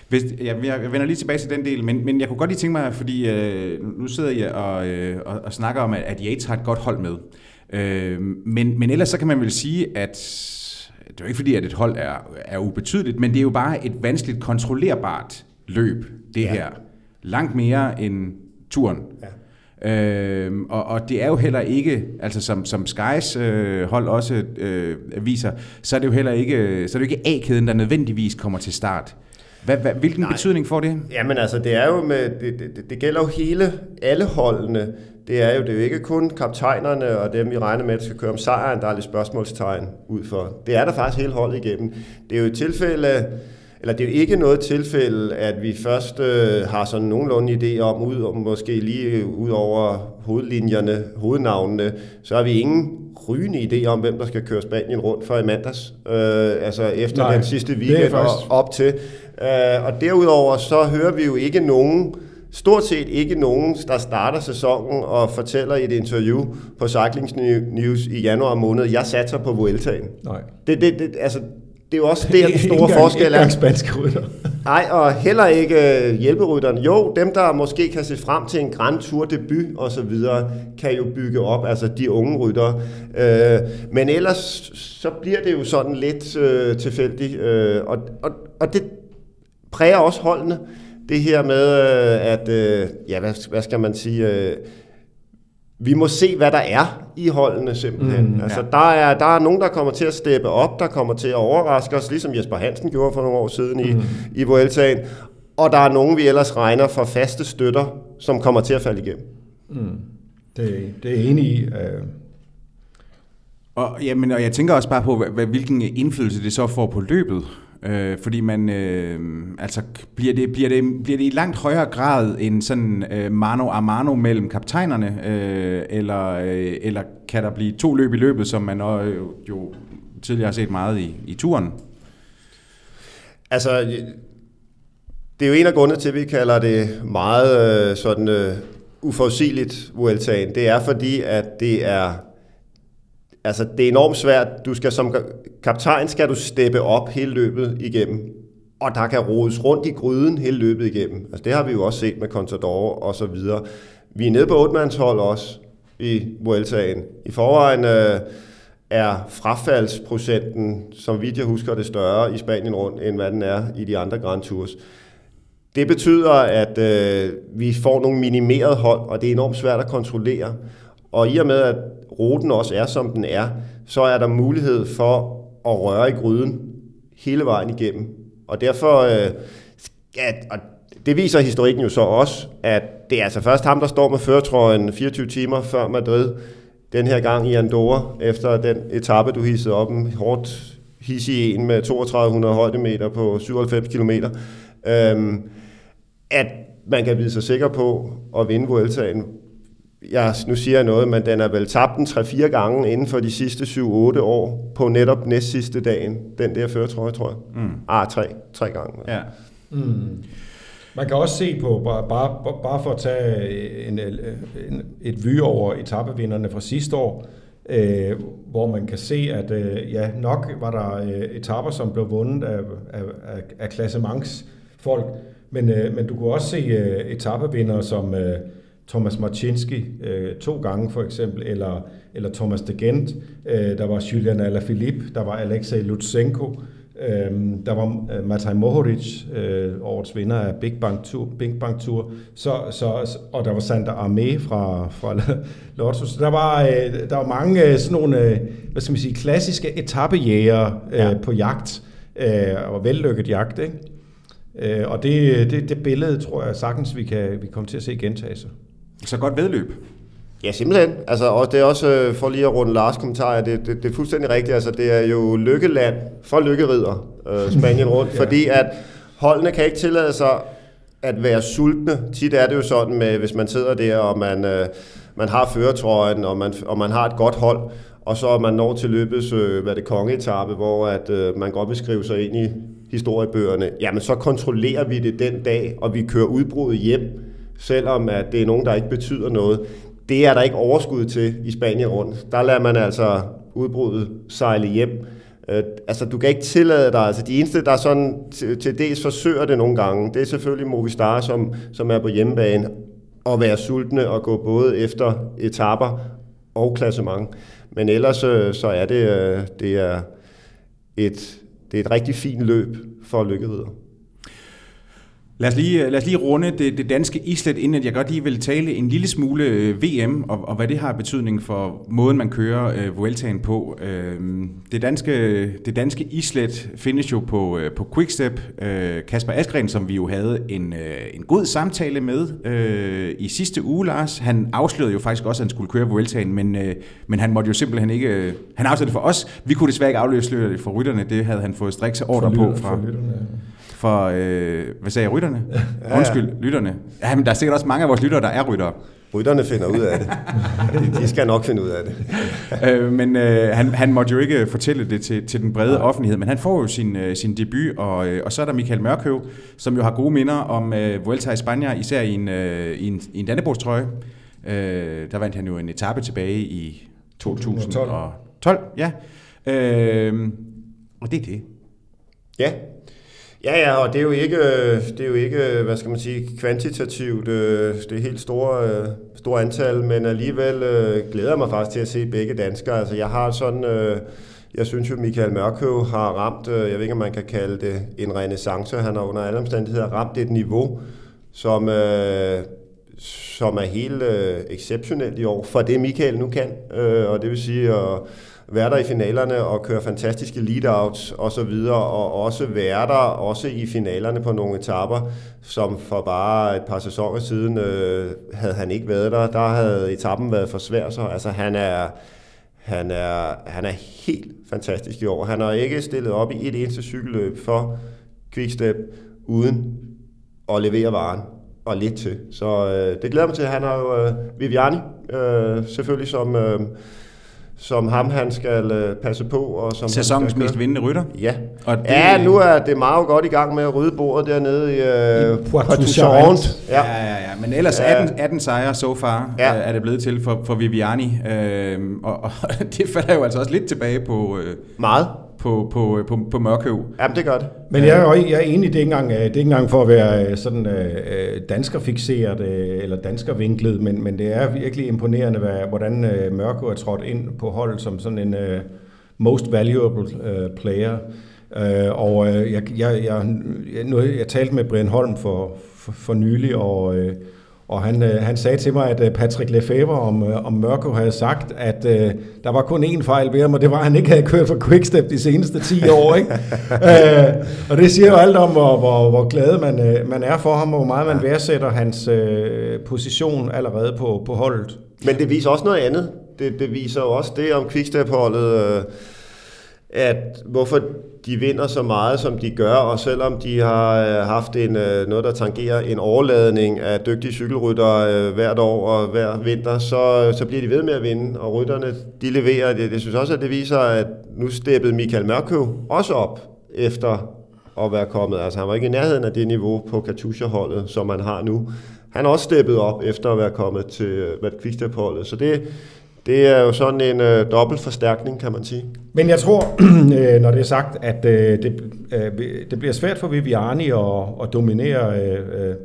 [0.09, 2.57] Hvis, ja, jeg vender lige tilbage til den del, men, men jeg kunne godt lige
[2.57, 6.21] tænke mig, fordi øh, nu sidder jeg og, øh, og, og snakker om, at, at
[6.25, 7.15] Yates har et godt hold med.
[7.73, 10.17] Øh, men, men ellers så kan man vel sige, at
[11.07, 13.49] det er jo ikke fordi, at et hold er, er ubetydeligt, men det er jo
[13.49, 16.53] bare et vanskeligt kontrollerbart løb, det ja.
[16.53, 16.69] her.
[17.21, 18.33] Langt mere end
[18.69, 18.97] turen.
[19.21, 19.27] Ja.
[19.81, 24.43] Øh, og, og det er jo heller ikke, altså som, som Skys øh, hold også
[24.57, 25.51] øh, viser,
[25.81, 28.59] så er det jo heller ikke, så er det jo ikke A-kæden, der nødvendigvis kommer
[28.59, 29.15] til start.
[29.65, 30.31] Hvad, hvad, hvilken Nej.
[30.31, 31.01] betydning får det?
[31.11, 34.93] Jamen altså, det er jo med, det, det, det gælder jo hele, alle holdene.
[35.27, 38.03] Det er jo, det er jo ikke kun kaptajnerne og dem, vi regner med, at
[38.03, 40.61] skal køre om sejren, der er lidt spørgsmålstegn ud for.
[40.67, 41.93] Det er der faktisk hele holdet igennem.
[42.29, 43.25] Det er jo et tilfælde,
[43.81, 47.79] eller det er jo ikke noget tilfælde, at vi først øh, har sådan nogenlunde idé
[47.79, 52.99] om, ud, måske lige ud over hovedlinjerne, hovednavnene, så har vi ingen
[53.29, 57.23] rygende idé om, hvem der skal køre Spanien rundt for i mandags, øh, altså efter
[57.23, 58.93] Nej, den sidste weekend og op til.
[59.41, 62.15] Øh, og derudover så hører vi jo ikke nogen,
[62.51, 66.45] stort set ikke nogen, der starter sæsonen og fortæller i et interview
[66.79, 67.29] på Cycling
[67.73, 70.07] News i januar måned, jeg satser på Vueltaen.
[70.23, 70.41] Nej.
[70.67, 71.39] Det, det, det, altså,
[71.91, 73.49] det er jo også der, den store forskel er.
[73.49, 74.23] spanske rytter.
[74.65, 76.81] Nej, og heller ikke øh, hjælperytterne.
[76.81, 80.51] Jo, dem, der måske kan se frem til en Grand Tour debut og så videre,
[80.77, 82.81] kan jo bygge op, altså de unge rytter.
[83.17, 83.59] Øh,
[83.91, 88.83] men ellers, så bliver det jo sådan lidt øh, tilfældigt, øh, og, og, og det
[89.71, 90.59] præger også holdene.
[91.09, 94.27] Det her med, øh, at, øh, ja, hvad, hvad skal man sige...
[94.27, 94.57] Øh,
[95.79, 98.35] vi må se, hvad der er i holdene simpelthen.
[98.35, 98.65] Mm, altså, ja.
[98.71, 101.35] der, er, der er nogen, der kommer til at steppe op, der kommer til at
[101.35, 104.01] overraske os, ligesom Jesper Hansen gjorde for nogle år siden i, mm.
[104.35, 104.97] i Vueltaen.
[105.57, 109.01] Og der er nogen, vi ellers regner for faste støtter, som kommer til at falde
[109.01, 109.25] igennem.
[109.69, 109.99] Mm.
[110.57, 111.65] Det, det er enig i.
[111.65, 112.07] Uh...
[113.75, 117.43] Og, jamen, og jeg tænker også bare på, hvilken indflydelse det så får på løbet.
[117.83, 119.19] Øh, fordi man, øh,
[119.59, 119.81] altså,
[120.15, 123.79] bliver det, bliver, det, bliver det i langt højere grad en sådan øh, mano a
[123.79, 128.61] mano mellem kaptajnerne, øh, eller, øh, eller kan der blive to løb i løbet, som
[128.61, 129.73] man øh, jo
[130.21, 131.71] tidligere har set meget i, i turen?
[133.51, 133.87] Altså, øh,
[135.39, 138.53] det er jo en af grundene til, at vi kalder det meget øh, sådan øh,
[139.01, 140.55] uforudsigeligt Vueltaen.
[140.55, 142.13] Det er fordi, at det er
[143.43, 144.47] altså, det er enormt svært.
[144.65, 145.15] Du skal som
[145.63, 148.35] kaptajn skal du steppe op hele løbet igennem.
[148.79, 151.25] Og der kan rodes rundt i gryden hele løbet igennem.
[151.25, 153.65] Altså, det har vi jo også set med Contador og så videre.
[154.15, 155.59] Vi er nede på 8 hold også
[155.99, 157.03] i Vueltaen.
[157.25, 158.19] I forvejen øh,
[158.89, 163.63] er frafaldsprocenten, som vidt jeg husker, det større i Spanien rundt, end hvad den er
[163.77, 164.69] i de andre Grand Tours.
[165.75, 169.87] Det betyder, at øh, vi får nogle minimerede hold, og det er enormt svært at
[169.87, 170.55] kontrollere.
[171.11, 171.75] Og i og med, at
[172.11, 173.49] ruten også er, som den er,
[173.85, 176.61] så er der mulighed for at røre i gryden
[177.17, 178.07] hele vejen igennem.
[178.47, 179.31] Og derfor, øh,
[180.19, 180.57] at, og
[181.05, 184.19] det viser historikken jo så også, at det er altså først ham, der står med
[184.19, 186.33] førtrøjen 24 timer før Madrid,
[186.93, 191.67] den her gang i Andorra, efter den etape, du hissede op en hårdt hissig en
[191.67, 194.11] med 3200 højdemeter på 97 km,
[194.87, 195.43] øhm,
[196.31, 196.47] at
[196.87, 199.25] man kan vide sig sikker på at vinde Vueltaen,
[200.11, 203.19] jeg, nu siger jeg noget, men den er vel tabt den 3-4 gange inden for
[203.19, 203.81] de sidste 7-8
[204.19, 207.63] år på netop næst sidste dagen, den der føretrøje, tror jeg.
[207.63, 207.71] Mm.
[207.87, 208.93] Ah, tre, tre gange.
[209.07, 209.19] Ja.
[209.69, 210.23] Mm.
[210.95, 215.39] Man kan også se på, bare, bare, bare for at tage en, en, et vy
[215.39, 217.25] over etappevinderne fra sidste år,
[217.69, 218.11] øh,
[218.47, 222.47] hvor man kan se, at øh, ja, nok var der øh, etapper, som blev vundet
[222.47, 222.59] af,
[222.93, 225.05] af, af, af klassementsfolk,
[225.51, 228.13] men, øh, men du kunne også se øh, etappevindere som...
[228.13, 228.39] Øh,
[228.89, 233.15] Thomas Marcinski øh, to gange for eksempel, eller, eller Thomas de Gent,
[233.45, 236.61] øh, der var Julian Alaphilippe, der var Alexei Lutsenko,
[237.07, 237.31] øh,
[237.65, 242.11] der var øh, Matej Mohoric, øh, årets vinder af Big Bang Tour, Big Bang Tour
[242.35, 245.21] så, så, og der var Sander Armé fra, fra
[245.77, 246.05] Lotto.
[246.05, 248.39] Så der var, øh, der var mange øh, sådan nogle, øh,
[248.71, 251.13] hvad skal man sige, klassiske etappejæger øh, ja.
[251.23, 251.83] på jagt,
[252.15, 253.73] øh, og vellykket jagt, ikke?
[254.59, 257.83] Øh, og det, det, det billede, tror jeg sagtens, vi kan, vi kommer til at
[257.83, 258.49] se gentage sig.
[259.05, 259.73] Så godt vedløb.
[260.43, 260.93] Ja, simpelthen.
[261.07, 263.91] Altså, og det er også, øh, for lige at runde Lars kommentar, det, det, det
[263.91, 264.55] er fuldstændig rigtigt.
[264.55, 268.21] Altså, det er jo lykkeland for lykkerider, øh, Spanien rundt, ja.
[268.21, 268.65] fordi at
[269.17, 270.41] holdene kan ikke tillade sig
[271.01, 271.99] at være sultne.
[272.13, 274.67] Tit er det jo sådan, med, hvis man sidder der, og man, øh,
[275.15, 277.71] man har føretrøjen, og man, og man har et godt hold,
[278.01, 281.69] og så man når til løbets, øh, hvad det kongeetappe, hvor at, øh, man godt
[281.69, 282.47] vil skrive sig ind i
[282.91, 287.28] historiebøgerne, jamen så kontrollerer vi det den dag, og vi kører udbruddet hjem,
[287.59, 289.59] selvom at det er nogen, der ikke betyder noget.
[290.09, 292.31] Det er der ikke overskud til i Spanien rundt.
[292.31, 293.21] Der lader man altså
[293.53, 295.05] udbruddet sejle hjem.
[295.49, 299.01] Øh, altså, du kan ikke tillade dig, altså de eneste, der sådan til, til dels
[299.01, 302.69] forsøger det nogle gange, det er selvfølgelig Movistar, som, som er på hjemmebane,
[303.23, 305.99] og være sultne og gå både efter etapper
[306.55, 307.29] og klassement.
[307.71, 310.01] Men ellers øh, så er det, øh, det er
[310.97, 311.39] et,
[311.71, 313.73] det er et rigtig fint løb for lykkeheder.
[315.41, 318.23] Lad os lige, lad os lige runde det, det danske islet, inden jeg godt lige
[318.23, 322.17] vil tale en lille smule øh, VM, og, og hvad det har betydning for måden,
[322.17, 323.77] man kører øh, Vueltaen på.
[323.81, 324.19] Øh,
[324.71, 328.41] det, danske, det danske islet findes jo på, øh, på Quickstep.
[328.61, 333.27] Øh, Kasper Askren, som vi jo havde en, øh, en god samtale med øh, i
[333.27, 336.75] sidste uge, Lars, han afslørede jo faktisk også, at han skulle køre Vueltaen, men, øh,
[337.07, 338.07] men han måtte jo simpelthen ikke...
[338.07, 339.41] Øh, han afslørede det for os.
[339.45, 341.05] Vi kunne desværre ikke afsløre det for rytterne.
[341.09, 342.69] Det havde han fået strikse ordre på fra...
[342.69, 343.48] For lytterne, ja
[343.79, 345.43] for, øh, hvad sagde jeg, rytterne?
[345.89, 346.75] Ja, Undskyld, lytterne.
[347.01, 348.73] Ja, men der er sikkert også mange af vores lyttere, der er ryttere.
[349.13, 350.09] Rytterne finder ud af det.
[350.97, 351.95] De skal nok finde ud af det.
[352.69, 355.81] øh, men øh, han, han måtte jo ikke fortælle det til, til den brede ja.
[355.87, 358.53] offentlighed, men han får jo sin, øh, sin debut, og, øh, og så er der
[358.53, 359.25] Michael Mørkøv,
[359.57, 362.87] som jo har gode minder om øh, Vuelta i Spanien, især i en, øh, i
[362.87, 363.87] en, i en Dannebrogs-trøje.
[364.47, 367.91] Øh, der vandt han jo en etape tilbage i 2012.
[368.41, 368.91] 12, ja.
[369.45, 370.29] Øh,
[371.01, 371.41] og det er det.
[372.39, 372.51] Ja,
[373.43, 374.37] Ja, ja, og det er jo ikke,
[374.75, 378.87] det er jo ikke hvad skal man sige, kvantitativt øh, det er helt store, øh,
[379.15, 382.79] store antal, men alligevel øh, glæder jeg mig faktisk til at se begge danskere.
[382.79, 383.63] Altså, jeg har sådan,
[384.55, 387.81] jeg synes jo, Michael Mørkøv har ramt, jeg ved ikke, om man kan kalde det
[387.97, 390.79] en renaissance, han har under alle omstændigheder ramt et niveau,
[391.31, 391.69] som,
[392.97, 394.03] som er helt
[394.49, 396.51] exceptionelt i år, for det Michael nu kan,
[397.07, 397.99] og det vil sige at
[398.51, 402.93] være der i finalerne og køre fantastiske lead-outs og så videre, og også være der
[402.93, 408.53] også i finalerne på nogle etapper, som for bare et par sæsoner siden øh, havde
[408.53, 409.27] han ikke været der.
[409.27, 411.87] Der havde etappen været for svær, så altså han er,
[412.55, 413.73] han er, han er
[414.05, 415.25] helt fantastisk i år.
[415.25, 417.77] Han har ikke stillet op i et eneste cykelløb for
[418.33, 418.75] Quickstep
[419.25, 419.77] uden
[420.49, 421.21] at levere varen
[421.65, 422.19] og lidt til.
[422.31, 423.45] Så øh, det glæder mig til.
[423.45, 424.77] Han har jo øh, Viviani
[425.09, 426.35] øh, selvfølgelig som...
[426.35, 426.59] Øh,
[427.61, 429.37] som ham han skal øh, passe på.
[429.37, 431.03] Og som Sæsonens mest vindende rytter?
[431.19, 431.33] Ja.
[431.65, 434.75] Og det, ja, nu er det meget godt i gang med at rydde bordet dernede
[434.75, 436.57] i, øh, I Poitou-Charentes.
[436.69, 436.83] Ja.
[436.83, 437.29] ja, ja, ja.
[437.41, 438.01] Men ellers ja.
[438.01, 439.55] 18, 18 sejre so far ja.
[439.55, 441.19] øh, er det blevet til for, for Viviani.
[441.29, 442.31] Øh, og, og
[442.77, 444.37] det falder jo altså også lidt tilbage på...
[444.37, 445.07] Øh, meget
[445.39, 446.85] på, på, på, på Mørkøv.
[446.99, 447.47] Jamen, det gør det.
[447.69, 449.81] Men jeg er, jeg er enig, det er ikke engang, det er ikke engang for
[449.81, 450.73] at være øh, sådan uh,
[451.49, 456.73] danskerfixeret uh, eller danskervinklet, men, men det er virkelig imponerende, hvad, hvordan uh, Mørkøv er
[456.73, 458.35] trådt ind på holdet som sådan en
[459.17, 460.05] most valuable
[460.55, 460.97] player.
[461.91, 463.25] Og uh, jeg, jeg, jeg,
[463.85, 466.95] nu, jeg talte med Brian Holm for, for, for nylig, og uh,
[467.69, 470.91] og han, øh, han sagde til mig, at øh, Patrick Lefebvre om, øh, om Mørko
[470.91, 472.11] havde sagt, at øh,
[472.43, 474.47] der var kun én fejl ved ham, og det var, at han ikke havde kørt
[474.47, 476.15] for Quickstep de seneste 10 år.
[476.15, 476.33] Ikke?
[476.73, 480.37] øh, og det siger jo alt om, hvor, hvor, hvor glad man, øh, man er
[480.37, 484.79] for ham, og hvor meget man værdsætter hans øh, position allerede på, på holdet.
[485.05, 486.09] Men det viser også noget andet.
[486.39, 488.53] Det, det viser jo også det om Quickstep-holdet...
[488.53, 488.83] Øh
[489.89, 490.79] at hvorfor
[491.25, 495.07] de vinder så meget, som de gør, og selvom de har øh, haft en, øh,
[495.07, 500.33] noget, der tangerer en overladning af dygtige cykelryttere øh, hvert år og hver vinter, så,
[500.37, 502.73] så bliver de ved med at vinde, og rytterne, de leverer.
[502.73, 506.39] Det, jeg synes også, at det viser, at nu steppede Michael Mørkøv også op
[506.75, 507.35] efter
[507.81, 508.39] at være kommet.
[508.39, 511.69] Altså han var ikke i nærheden af det niveau på Katusha-holdet, som man har nu.
[512.13, 514.25] Han har også steppet op efter at være kommet til
[514.61, 515.27] Quickstep-holdet.
[515.27, 515.61] Så det,
[516.25, 518.85] det er jo sådan en øh, dobbelt forstærkning, kan man sige.
[519.13, 519.75] Men jeg tror,
[520.17, 522.31] øh, når det er sagt, at øh, det, øh,
[522.71, 523.97] det bliver svært for Viviani at,
[524.43, 525.13] at dominere...
[525.21, 525.75] Øh,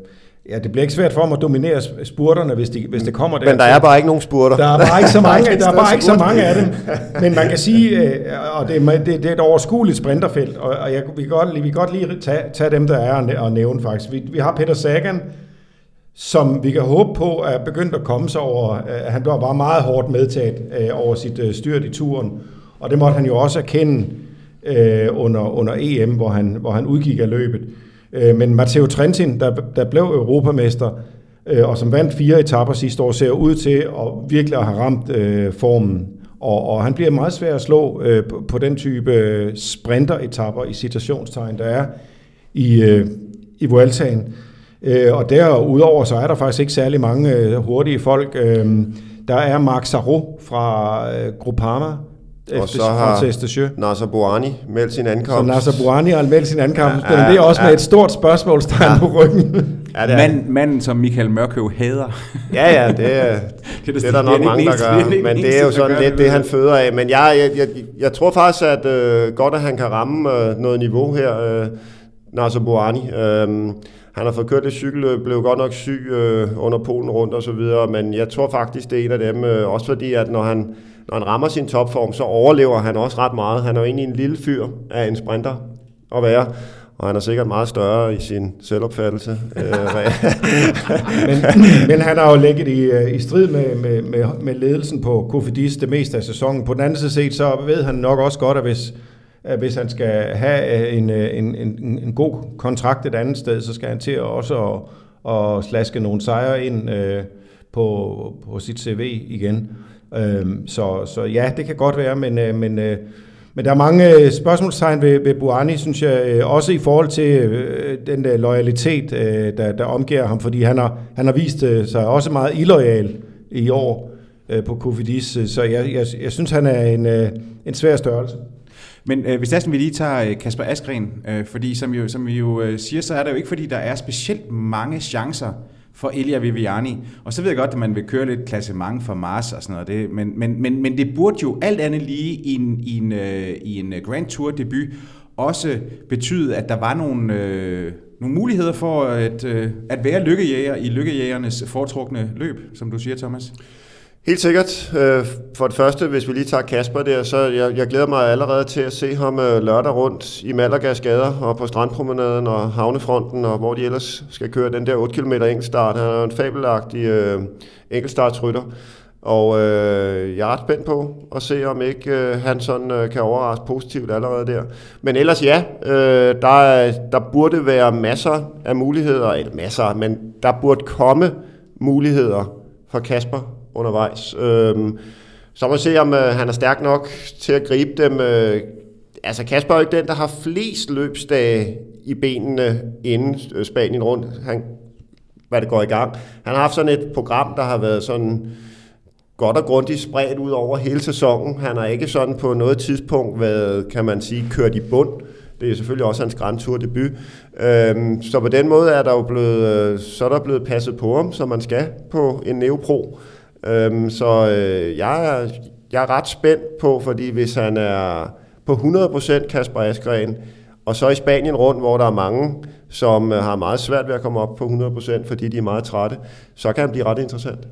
[0.50, 3.38] Ja, det bliver ikke svært for ham at dominere spurterne, hvis, de, hvis det kommer
[3.38, 3.46] der.
[3.46, 4.56] Men der er bare ikke nogen spurter.
[4.56, 6.74] Der er bare ikke så mange, der er bare ikke så mange af dem.
[7.20, 8.20] Men man kan sige, øh,
[8.60, 11.72] og det, det, det er et overskueligt sprinterfelt, og jeg, vi, kan godt, vi kan
[11.72, 14.12] godt lige tage, tage dem, der er og nævne faktisk.
[14.12, 15.22] Vi, vi har Peter Sagan,
[16.14, 18.74] som vi kan håbe på er begyndt at komme sig over.
[18.74, 22.32] Øh, han var bare meget hårdt medtaget øh, over sit øh, styrt i turen,
[22.80, 24.06] og det måtte han jo også erkende
[25.10, 27.60] under, under EM, hvor han, hvor han udgik af løbet.
[28.36, 30.90] Men Matteo Trentin, der, der blev europamester,
[31.64, 35.06] og som vandt fire etapper sidste år, ser ud til at virkelig have ramt
[35.54, 36.06] formen.
[36.40, 41.58] Og, og han bliver meget svær at slå på, på den type sprinter-etapper i citationstegn,
[41.58, 41.86] der er
[42.54, 43.02] i,
[43.58, 44.34] i Vueltaen.
[44.86, 48.28] Øh, og derudover så er der faktisk ikke særlig mange øh, hurtige folk.
[48.34, 48.66] Øh,
[49.28, 51.86] der er Marc Sarro fra øh, Groupama,
[52.60, 55.38] og så har Nasser Bouani meldt sin ankomst.
[55.38, 57.66] Så Nasser Bouani har meldt sin ankomst, ja, ja, det er også ja.
[57.66, 58.98] med et stort spørgsmålstegn ja.
[58.98, 59.66] på ryggen.
[59.96, 60.16] Ja, det er.
[60.16, 62.20] Mand, manden, som Michael Mørkøv hader.
[62.52, 63.38] Ja, ja, det er,
[63.86, 65.22] det, det er der nok mange, der gør.
[65.22, 66.92] Men det er jo sådan lidt det, han føder af.
[66.92, 67.68] Men jeg, jeg, jeg,
[67.98, 71.66] jeg tror faktisk, at øh, godt, at han kan ramme øh, noget niveau her, øh,
[72.32, 73.10] Nasser Bouani.
[73.10, 73.48] Øh,
[74.14, 77.34] han har fået kørt lidt cykel, øh, blev godt nok syg øh, under Polen rundt
[77.34, 80.12] og så videre, men jeg tror faktisk, det er en af dem, øh, også fordi,
[80.12, 80.74] at når han,
[81.08, 83.62] når han rammer sin topform, så overlever han også ret meget.
[83.62, 85.54] Han er jo egentlig en lille fyr af en sprinter
[86.16, 86.46] at være,
[86.98, 89.30] og han er sikkert meget større i sin selvopfattelse.
[89.56, 89.64] Øh,
[91.28, 91.36] men,
[91.88, 95.28] men han har jo ligget i, øh, i strid med, med, med, med ledelsen på
[95.30, 96.64] Kofidis det meste af sæsonen.
[96.64, 98.94] På den anden side set, så ved han nok også godt, at hvis,
[99.46, 103.36] Øh, hvis han skal have øh, øh, en, en, en, en god kontrakt et andet
[103.36, 104.82] sted, så skal han til også
[105.24, 107.22] at, at slaske nogle sejre ind øh,
[107.72, 109.70] på, på sit CV igen.
[110.16, 112.96] Øh, så, så ja, det kan godt være, men, øh, men, øh,
[113.54, 117.50] men der er mange spørgsmålstegn ved, ved Buani, synes jeg, også i forhold til
[118.06, 119.10] den der loyalitet,
[119.56, 123.16] der, der omgiver ham, fordi han har, han har vist sig også meget illoyal
[123.50, 124.10] i år
[124.66, 127.06] på Kofidis, så jeg, jeg, jeg synes, han er en,
[127.66, 128.36] en svær størrelse.
[129.06, 132.26] Men øh, hvis næsten vi lige tager øh, Kasper Askren, øh, fordi som, jo, som
[132.26, 135.52] vi jo øh, siger, så er det jo ikke fordi, der er specielt mange chancer
[135.92, 136.98] for Elia Viviani.
[137.24, 139.72] Og så ved jeg godt, at man vil køre lidt klassement for Mars og sådan
[139.72, 139.88] noget.
[139.88, 143.12] Det, men, men, men, men det burde jo alt andet lige i en, i en,
[143.12, 144.88] øh, i en øh, Grand Tour debut
[145.36, 145.78] også
[146.08, 150.88] betyde, at der var nogle, øh, nogle muligheder for at, øh, at være lykkejæger i
[150.88, 153.52] lykkejægernes foretrukne løb, som du siger, Thomas.
[154.26, 154.92] Helt sikkert.
[154.96, 158.28] Øh, for det første, hvis vi lige tager Kasper der, så jeg, jeg glæder mig
[158.28, 162.72] allerede til at se ham øh, lørdag rundt i Malagas gader og på strandpromenaden og
[162.72, 165.96] havnefronten og hvor de ellers skal køre den der 8 km enkeltstart.
[165.96, 167.42] Han er en fabelagtig øh,
[167.90, 168.62] enkeltstartsrytter.
[169.22, 173.10] Og øh, jeg er ret spændt på at se, om ikke øh, han sådan øh,
[173.10, 174.62] kan overraske positivt allerede der.
[175.02, 180.52] Men ellers ja, øh, der, der burde være masser af muligheder, eller masser, men der
[180.62, 181.32] burde komme
[181.80, 182.54] muligheder
[182.90, 184.34] for Kasper undervejs.
[184.38, 184.74] Øh,
[185.54, 187.08] så må vi se, om øh, han er stærk nok
[187.40, 188.20] til at gribe dem.
[188.20, 188.62] Øh,
[189.24, 194.26] altså Kasper er ikke den, der har flest løbsdage i benene inden øh, Spanien rundt.
[194.46, 194.62] Han,
[195.48, 196.12] hvad det går i gang.
[196.44, 198.46] Han har haft sådan et program, der har været sådan
[199.36, 201.58] godt og grundigt spredt ud over hele sæsonen.
[201.58, 205.10] Han har ikke sådan på noget tidspunkt været, kan man sige, kørt i bund.
[205.60, 207.10] Det er selvfølgelig også hans Grand Tour debut.
[207.60, 210.96] Øhm, så på den måde er der jo blevet, øh, så er der blevet passet
[210.96, 213.18] på ham, som man skal på en Neopro.
[213.66, 215.48] Øhm, så øh, jeg, er,
[215.92, 218.26] jeg er ret spændt på, fordi hvis han er
[218.66, 220.36] på 100% Kasper Askren,
[220.86, 224.14] og så i Spanien rundt, hvor der er mange, som øh, har meget svært ved
[224.14, 226.16] at komme op på 100%, fordi de er meget trætte,
[226.54, 227.68] så kan han blive ret interessant.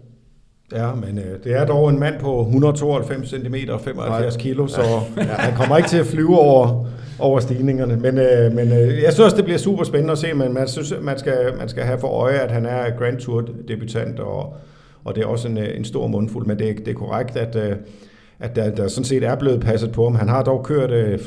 [0.73, 4.83] Ja, men øh, det er dog en mand på 192 cm og 75 kg, så
[5.17, 5.23] ja.
[5.23, 6.87] han kommer ikke til at flyve over,
[7.19, 7.97] over stigningerne.
[7.97, 10.95] Men, øh, men øh, jeg synes det bliver super spændende at se, men man, synes,
[11.03, 14.57] man, skal, man skal have for øje, at han er Grand Tour debutant, og,
[15.05, 17.57] og det er også en, øh, en stor mundfuld, men det, det er korrekt, at,
[17.57, 17.77] øh,
[18.43, 20.15] at der, der sådan set er blevet passet på ham.
[20.15, 21.19] Han har dog kørt øh,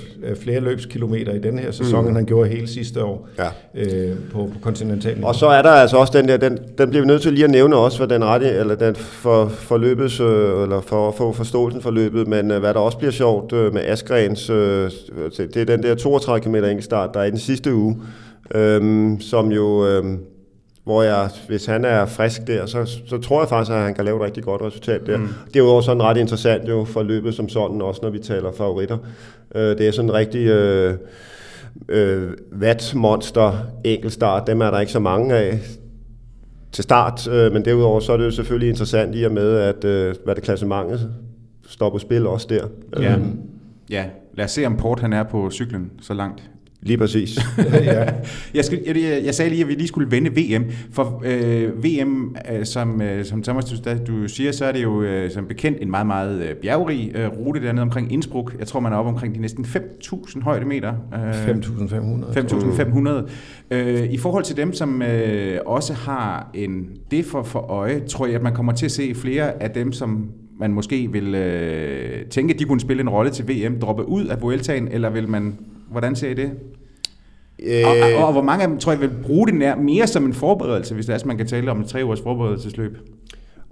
[0.42, 2.08] flere løbskilometer i den her sæson, mm.
[2.08, 3.48] end han gjorde hele sidste år ja.
[3.76, 5.24] øh, på, på kontinentalen.
[5.24, 7.44] Og så er der altså også den der, den, den bliver vi nødt til lige
[7.44, 11.16] at nævne også, for den rette, eller den for, for løbets, øh, eller for at
[11.16, 14.92] få forståelsen for løbet, men øh, hvad der også bliver sjovt øh, med Asgrens, øh,
[15.38, 17.98] det er den der 32 km enkeltstart, der er i den sidste uge,
[18.56, 19.88] øh, som jo...
[19.88, 20.04] Øh,
[20.86, 24.06] hvor jeg, hvis han er frisk der, så, så tror jeg faktisk, at han kan
[24.06, 25.18] lave et rigtig godt resultat der.
[25.18, 25.28] Mm.
[25.48, 28.20] Det er jo også sådan ret interessant jo for løbet som sådan, også når vi
[28.20, 28.98] taler favoritter.
[29.56, 30.94] Uh, det er sådan en rigtig uh,
[31.90, 35.60] uh, vatmonster enkeltstart, dem er der ikke så mange af
[36.72, 39.84] til start, uh, men derudover så er det jo selvfølgelig interessant i og med, at
[39.84, 41.12] uh, hvad det klassementet
[41.68, 42.68] står på spil også der.
[43.02, 43.16] Ja.
[43.16, 43.40] Um,
[43.90, 46.50] ja, lad os se om Port han er på cyklen så langt
[46.86, 47.40] Lige præcis.
[47.84, 48.06] ja.
[48.54, 52.36] jeg, skal, jeg, jeg sagde lige, at vi lige skulle vende VM, for øh, VM,
[52.52, 53.76] øh, som, øh, som Thomas, du,
[54.08, 57.28] du siger, så er det jo øh, som bekendt en meget, meget øh, bjergrig øh,
[57.28, 58.56] rute dernede omkring Innsbruck.
[58.60, 60.94] Jeg tror, man er oppe omkring de næsten 5.000 højdemeter.
[61.14, 63.30] Øh, 5.500.
[63.72, 63.76] 5.500.
[63.76, 68.26] Øh, I forhold til dem, som øh, også har en det for, for øje, tror
[68.26, 70.30] jeg, at man kommer til at se flere af dem, som
[70.60, 74.26] man måske vil øh, tænke, at de kunne spille en rolle til VM, droppe ud
[74.26, 75.58] af Vueltaen, eller vil man
[75.92, 76.52] Hvordan ser I det?
[77.60, 77.84] Øh...
[77.86, 80.34] Og, og, og hvor mange af dem tror jeg vil bruge det mere som en
[80.34, 82.98] forberedelse, hvis det er, at man kan tale om et tre ugers forberedelsesløb?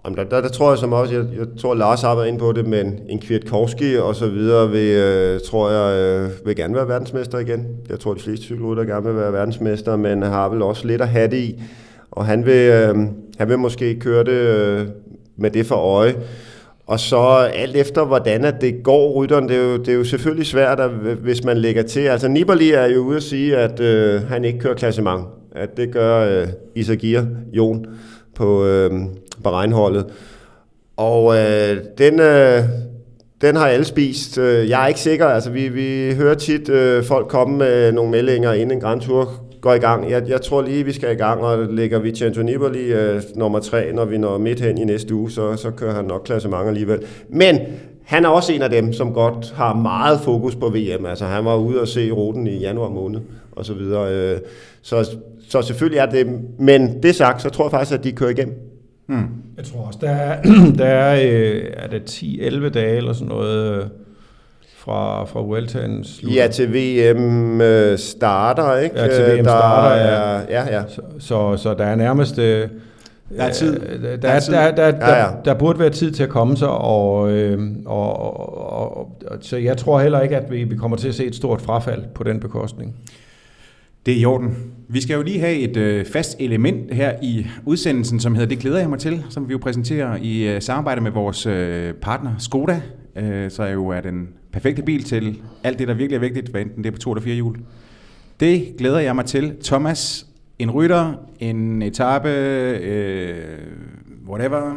[0.05, 2.39] Jamen, der, der, der, tror jeg som også, jeg, jeg tror Lars har været inde
[2.39, 6.76] på det, men en Kwiatkowski og så videre vil, øh, tror jeg, øh, vil gerne
[6.76, 7.68] være verdensmester igen.
[7.89, 11.07] Jeg tror, de fleste cykelrytter gerne vil være verdensmester, men har vel også lidt at
[11.07, 11.61] have det i.
[12.11, 12.95] Og han vil, øh,
[13.38, 14.88] han vil måske køre det øh,
[15.38, 16.16] med det for øje.
[16.88, 17.17] Og så
[17.53, 20.79] alt efter, hvordan at det går rytteren, det er, jo, det er jo selvfølgelig svært,
[20.79, 20.89] at,
[21.21, 21.99] hvis man lægger til.
[21.99, 25.25] Altså Nibali er jo ude at sige, at øh, han ikke kører klassement.
[25.55, 27.21] At det gør øh, Isagir
[27.53, 27.86] Jon
[28.36, 28.91] på, øh,
[29.43, 30.05] på regnholdet.
[30.97, 32.59] Og øh, den, øh,
[33.41, 34.38] den har alle spist.
[34.38, 35.25] Øh, jeg er ikke sikker.
[35.25, 39.42] Altså, vi, vi hører tit øh, folk komme med nogle meldinger, inden en Grand Tour
[39.64, 40.09] går i gang.
[40.11, 43.93] Jeg, jeg tror lige, vi skal i gang, og lægger Vincenzo Nibali øh, nummer tre,
[43.93, 46.68] når vi når midt hen i næste uge, så, så kører han nok klasse mange
[46.68, 46.99] alligevel.
[47.30, 47.59] Men
[48.03, 51.05] han er også en af dem, som godt har meget fokus på VM.
[51.05, 53.20] Altså, han var ude og se ruten i januar måned,
[53.51, 54.14] og så videre.
[54.14, 54.39] Øh,
[54.82, 55.18] så,
[55.49, 56.28] så selvfølgelig er det,
[56.59, 58.55] men det sagt, så tror jeg faktisk, at de kører igennem.
[59.07, 59.28] Hmm.
[59.57, 60.41] Jeg tror også, der er,
[60.78, 63.86] der er, øh, er det 10-11 dage eller sådan noget øh,
[64.84, 66.41] fra, fra Vueltaen slutter.
[66.41, 68.99] Ja, til VM øh, starter, ikke?
[68.99, 70.77] Ja, til VM der starter, er, ja.
[70.77, 70.84] ja.
[70.88, 72.39] Så, så, så der er nærmest...
[72.39, 72.67] Øh,
[73.38, 73.79] der er tid.
[73.79, 75.29] Der, der, der, der, der, ja, ja.
[75.45, 79.77] der burde være tid til at komme sig, og, øh, og, og, og, så jeg
[79.77, 82.39] tror heller ikke, at vi, vi kommer til at se et stort frafald på den
[82.39, 82.95] bekostning.
[84.05, 84.57] Det er i orden.
[84.89, 88.59] Vi skal jo lige have et øh, fast element her i udsendelsen, som hedder Det
[88.59, 92.31] glæder jeg mig til, som vi jo præsenterer i øh, samarbejde med vores øh, partner
[92.39, 92.81] Skoda,
[93.16, 96.61] øh, så jo er den perfekte bil til alt det, der virkelig er vigtigt, hvad
[96.61, 97.57] enten det er på to eller fire hjul.
[98.39, 99.55] Det glæder jeg mig til.
[99.64, 100.26] Thomas,
[100.59, 103.36] en rytter, en etape, øh,
[104.30, 104.76] whatever.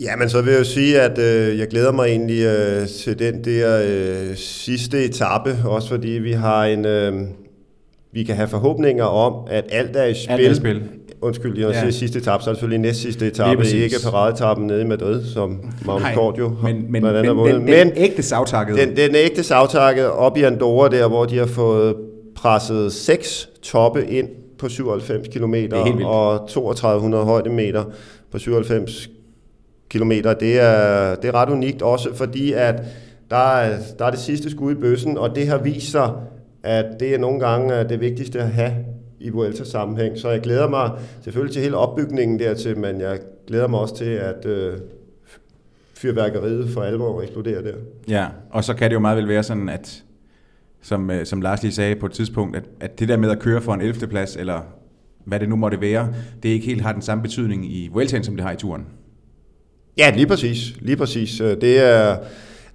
[0.00, 3.18] Ja, men så vil jeg jo sige, at øh, jeg glæder mig egentlig øh, til
[3.18, 6.84] den der øh, sidste etape, også fordi vi har en...
[6.84, 7.22] Øh,
[8.14, 10.32] vi kan have forhåbninger om, at alt er i spil.
[10.32, 10.82] Alt er i spil.
[11.20, 11.80] Undskyld, jeg ja.
[11.80, 15.24] sige sidste etape, så er det selvfølgelig næst sidste etape, ikke paradetappen nede i Madrid,
[15.24, 18.78] som Magnus Kort jo men, men, men, men, men, den ægte savtakket.
[18.78, 21.96] Den, den ægte savtakket op i Andorra der, hvor de har fået
[22.36, 25.54] presset seks toppe ind på 97 km
[26.04, 27.84] og 3200 højdemeter
[28.32, 29.08] på 97
[29.88, 30.10] km.
[30.10, 32.74] Det er, det er ret unikt også, fordi at
[33.30, 36.10] der er, der er det sidste skud i bøssen, og det har vist sig,
[36.64, 38.72] at det er nogle gange det vigtigste at have
[39.20, 40.18] i Vuelta sammenhæng.
[40.18, 40.90] Så jeg glæder mig
[41.22, 44.78] selvfølgelig til hele opbygningen dertil, men jeg glæder mig også til, at øh,
[45.94, 47.74] fyrværkeriet for alvor eksploderer der.
[48.08, 50.04] Ja, og så kan det jo meget vel være sådan, at
[50.82, 53.38] som, øh, som Lars lige sagde på et tidspunkt, at, at det der med at
[53.38, 54.06] køre for en 11.
[54.06, 54.60] plads, eller
[55.24, 56.08] hvad det nu måtte være,
[56.42, 58.86] det ikke helt har den samme betydning i Vueltaen, som det har i turen.
[59.98, 60.74] Ja, lige præcis.
[60.80, 61.38] Lige præcis.
[61.38, 62.16] Det er...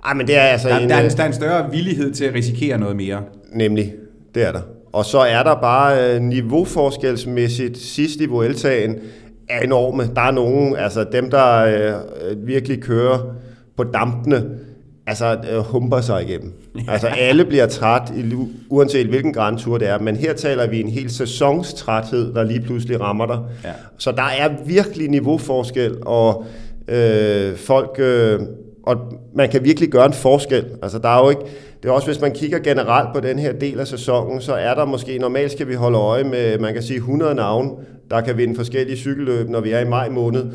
[0.06, 2.14] Ej, men det er altså der, en, der, er en, der er en større villighed
[2.14, 3.24] til at risikere noget mere.
[3.52, 3.94] Nemlig,
[4.36, 4.62] det er der.
[4.92, 8.96] Og så er der bare øh, niveauforskelsmæssigt sidst i Vueltaen
[9.50, 10.10] er enorme.
[10.16, 13.36] Der er nogen, altså dem, der øh, virkelig kører
[13.78, 14.46] på dampene,
[15.08, 16.54] altså øh, humper sig igennem.
[16.88, 18.14] Altså alle bliver træt,
[18.70, 22.62] uanset hvilken Grand Tour det er, men her taler vi en hel sæsonstræthed, der lige
[22.62, 23.40] pludselig rammer dig.
[23.64, 23.72] Ja.
[23.98, 26.46] Så der er virkelig niveauforskel, og
[26.88, 27.96] øh, folk...
[28.00, 28.40] Øh,
[28.84, 28.98] og
[29.36, 30.66] man kan virkelig gøre en forskel.
[30.82, 31.42] Altså, der er jo ikke,
[31.84, 34.76] det er også, hvis man kigger generelt på den her del af sæsonen, så er
[34.76, 37.72] der måske, normalt skal vi holde øje med, man kan sige 100 navne,
[38.10, 40.46] der kan vinde forskellige cykelløb, når vi er i maj måned.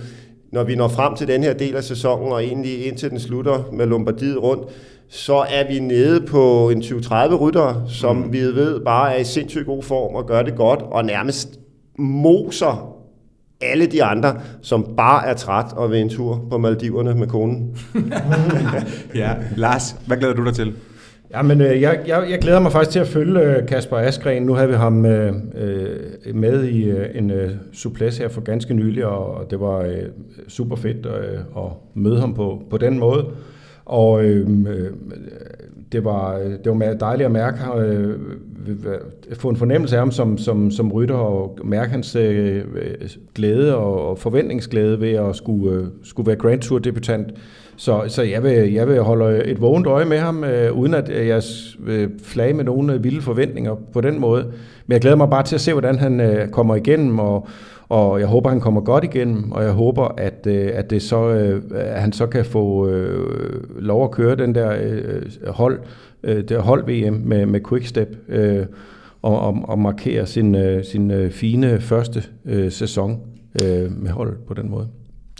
[0.52, 3.64] Når vi når frem til den her del af sæsonen, og egentlig indtil den slutter
[3.72, 4.68] med Lombardiet rundt,
[5.08, 8.32] så er vi nede på en 20-30 rytter, som mm.
[8.32, 11.60] vi ved bare er i sindssygt god form og gør det godt, og nærmest
[11.98, 12.93] moser
[13.72, 17.76] alle de andre, som bare er træt og vil en tur på Maldiverne med konen.
[19.14, 20.74] ja, Lars, hvad glæder du dig til?
[21.30, 24.42] Ja, men øh, jeg, jeg, jeg glæder mig faktisk til at følge øh, Kasper Askren.
[24.42, 28.74] Nu havde vi ham øh, øh, med i øh, en øh, suples her for ganske
[28.74, 30.02] nylig, og det var øh,
[30.48, 33.26] super fedt øh, at møde ham på, på den måde.
[33.84, 34.90] Og øh, øh
[35.94, 38.18] det var, det var dejligt at mærke, øh,
[39.32, 42.62] få en fornemmelse af ham som, som, som rytter, og mærke hans øh,
[43.34, 47.34] glæde og forventningsglæde ved at skulle, øh, skulle være Grand Tour debutant.
[47.76, 51.10] Så, så jeg, vil, jeg vil holde et vågent øje med ham, øh, uden at
[51.10, 51.42] øh, jeg
[51.78, 54.44] vil flage med nogle øh, vilde forventninger på den måde.
[54.86, 57.48] Men jeg glæder mig bare til at se, hvordan han øh, kommer igennem, og,
[57.88, 61.28] og jeg håber, han kommer godt igennem, og jeg håber, at, øh, at, det så,
[61.28, 65.78] øh, at han så kan få øh, lov at køre den der øh, hold,
[66.22, 68.66] øh, der hold VM med, med Quickstep, øh,
[69.22, 73.20] og, og, og markere sin, øh, sin øh, fine første øh, sæson
[73.62, 74.88] øh, med holdet på den måde.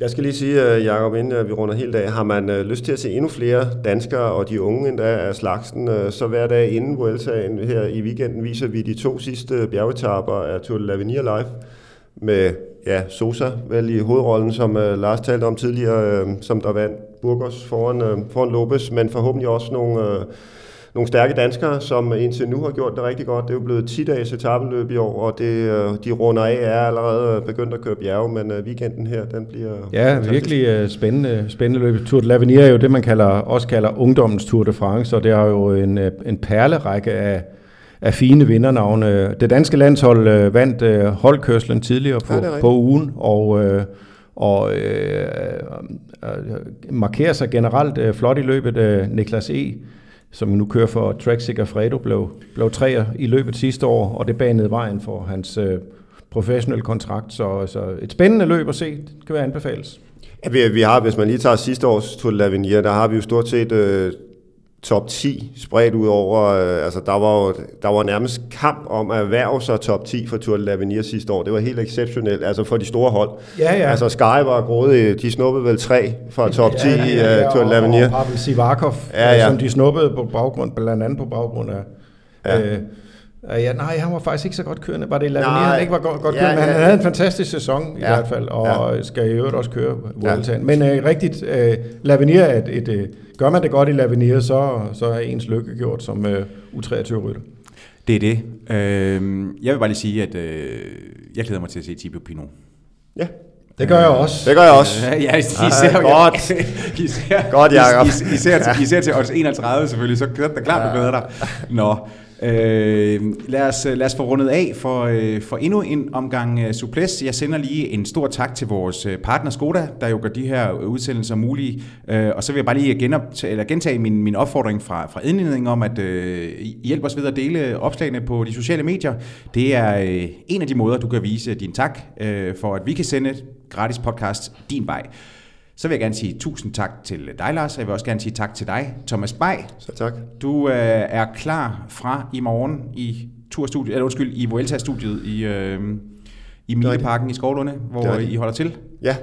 [0.00, 2.66] Jeg skal lige sige, øh, Jacob, inden øh, vi runder helt af, har man øh,
[2.66, 6.46] lyst til at se endnu flere danskere og de unge endda af slagsen, så hver
[6.46, 10.94] dag inden Vueltaen her i weekenden viser vi de to sidste bjergetapper af Tour de
[10.94, 11.46] l'Avenir Live
[12.16, 12.50] med
[12.86, 17.20] ja, Sosa vel i hovedrollen, som uh, Lars talte om tidligere, uh, som der vandt
[17.22, 20.24] Burgos foran, uh, foran Lopez, men forhåbentlig også nogle, uh,
[20.94, 23.44] nogle stærke danskere, som indtil nu har gjort det rigtig godt.
[23.44, 26.58] Det er jo blevet 10 dages etabeløb i år, og det, øh, de runder af
[26.60, 29.72] er allerede begyndt at køre bjerge, men uh, weekenden her, den bliver...
[29.92, 30.32] Ja, fantastisk.
[30.32, 32.06] virkelig uh, spændende, spændende løb.
[32.06, 35.22] Tour de l'Avenir er jo det, man kalder, også kalder ungdommens Tour de France, og
[35.24, 37.42] det har jo en, en perlerække af,
[38.04, 39.34] af fine vindernavne.
[39.40, 43.48] Det danske landshold uh, vandt uh, holdkørslen tidligere på, ja, på ugen, og...
[43.48, 43.82] Uh,
[44.36, 45.26] og øh,
[46.24, 46.30] øh,
[46.90, 48.76] markerer sig generelt øh, flot i løbet.
[48.76, 49.74] Øh, Niklas E.,
[50.30, 54.38] som nu kører for Trek Fredo, blev, blev træer i løbet sidste år, og det
[54.38, 55.78] banede vejen for hans øh,
[56.30, 57.32] professionelle kontrakt.
[57.32, 60.00] Så, så et spændende løb at se, det kan være anbefales.
[60.44, 63.08] Ja, vi, vi har, hvis man lige tager sidste års Tour de l'Avenir, der har
[63.08, 64.12] vi jo stort set øh,
[64.84, 69.10] top 10 spredt ud over, øh, altså der var jo, der var nærmest kamp om
[69.10, 71.42] at erhverve sig top 10 for Tour de l'Avenir sidste år.
[71.42, 73.30] Det var helt exceptionelt, altså for de store hold.
[73.58, 73.90] Ja, ja.
[73.90, 77.46] Altså Sky var grådet, de snuppede vel tre fra top 10 ja, ja, ja, i
[77.46, 78.14] uh, Tour de l'Avenir.
[78.14, 79.46] Og, og Pavel Sivakov, ja, ja.
[79.46, 81.82] som de snuppede på baggrund, blandt andet på baggrund af...
[82.46, 82.60] Ja.
[82.60, 82.78] Øh,
[83.50, 85.10] Uh, ja, nej, han var faktisk ikke så godt kørende.
[85.10, 87.02] Var det Lavinier, han ikke var godt, godt kørende, ja, ja, men han havde en
[87.02, 89.02] fantastisk sæson i ja, hvert fald, og ja.
[89.02, 90.68] skal i øvrigt også køre Vueltaen.
[90.70, 90.76] Ja.
[90.76, 94.80] Men uh, rigtigt, uh, Lavinier er et, et, gør man det godt i Lavinier, så,
[94.92, 96.32] så er ens lykke gjort som uh,
[96.78, 97.40] U23-rytter.
[98.08, 98.38] Det er det.
[98.70, 100.40] Uh, jeg vil bare lige sige, at uh,
[101.36, 102.48] jeg glæder mig til at se Thibaut Pinot.
[103.16, 103.26] Ja.
[103.78, 104.50] Det gør jeg også.
[104.50, 105.06] Det gør jeg også.
[105.06, 106.50] Ja, især, ja, godt.
[107.04, 108.06] især, godt, Jacob.
[108.06, 111.22] Især, især, især, især til odds 31 selvfølgelig, så er det klart, du glæder dig.
[111.70, 111.96] Nå,
[112.44, 116.74] Øh, lad, os, lad os få rundet af for, øh, for endnu en omgang øh,
[116.74, 117.22] suples.
[117.22, 120.46] Jeg sender lige en stor tak til vores øh, partner Skoda, der jo gør de
[120.46, 121.82] her udsendelser mulige.
[122.08, 125.20] Øh, og så vil jeg bare lige genoptage, eller gentage min, min opfordring fra, fra
[125.24, 126.52] indledningen om, at øh,
[126.84, 129.14] hjælp os ved at dele opslagene på de sociale medier.
[129.54, 132.82] Det er øh, en af de måder, du kan vise din tak øh, for, at
[132.86, 133.34] vi kan sende
[133.70, 135.02] gratis podcast din vej.
[135.76, 138.20] Så vil jeg gerne sige tusind tak til dig, Lars, og jeg vil også gerne
[138.20, 139.54] sige tak til dig, Thomas Bay.
[139.78, 140.12] Så tak.
[140.42, 140.74] Du øh,
[141.08, 145.80] er klar fra i morgen i turstudiet, eller undskyld, i Vuelta-studiet i, øh,
[146.68, 148.76] i Mileparken i Skovlunde, hvor I holder til.
[149.02, 149.16] Ja,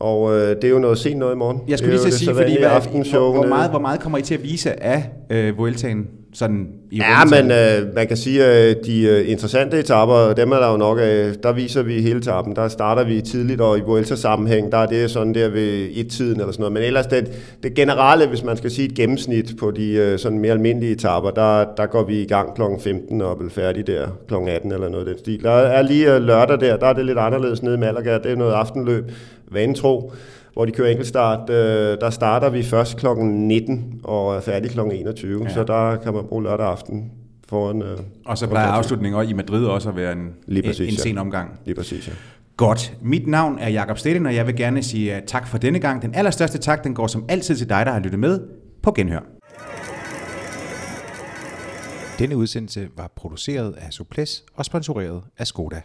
[0.00, 1.60] og øh, det er jo noget sent noget i morgen.
[1.68, 2.70] Jeg skulle lige til at sige, fordi hvad,
[3.10, 6.06] hvor, hvor, meget, hvor meget kommer I til at vise af øh, Vueltaen?
[6.34, 10.56] Sådan i ja, men øh, man kan sige, at de øh, interessante etapper, dem er
[10.56, 12.56] der jo nok af, der viser vi hele etappen.
[12.56, 16.52] Der starter vi tidligt, og i Vuelta-sammenhæng, der er det sådan der ved et-tiden eller
[16.52, 16.72] sådan noget.
[16.72, 17.30] Men ellers det,
[17.62, 21.30] det generelle, hvis man skal sige et gennemsnit på de øh, sådan mere almindelige etapper,
[21.30, 22.62] der, der går vi i gang kl.
[22.80, 24.34] 15 og er færdige der kl.
[24.34, 25.42] 18 eller noget af den stil.
[25.42, 28.18] Der er lige øh, lørdag der, der er det lidt anderledes nede i Malaga.
[28.18, 29.10] Det er noget aftenløb,
[29.50, 30.12] vanetro
[30.54, 31.50] hvor de kører enkeltstart.
[31.50, 33.06] Øh, der starter vi først kl.
[33.18, 34.80] 19 og er færdig kl.
[34.80, 35.54] 21, ja.
[35.54, 37.12] så der kan man bruge lørdag aften
[37.48, 37.82] foran...
[37.82, 40.98] Øh, og så plejer afslutningen i Madrid også at være en, Lige præcis, en, en
[40.98, 41.60] sen omgang.
[41.64, 42.12] Lige præcis, ja.
[42.56, 42.94] Godt.
[43.02, 46.02] Mit navn er Jakob Stedin, og jeg vil gerne sige tak for denne gang.
[46.02, 48.40] Den allerstørste tak, den går som altid til dig, der har lyttet med
[48.82, 49.20] på Genhør.
[52.18, 55.80] Denne udsendelse var produceret af Suples og sponsoreret af Skoda.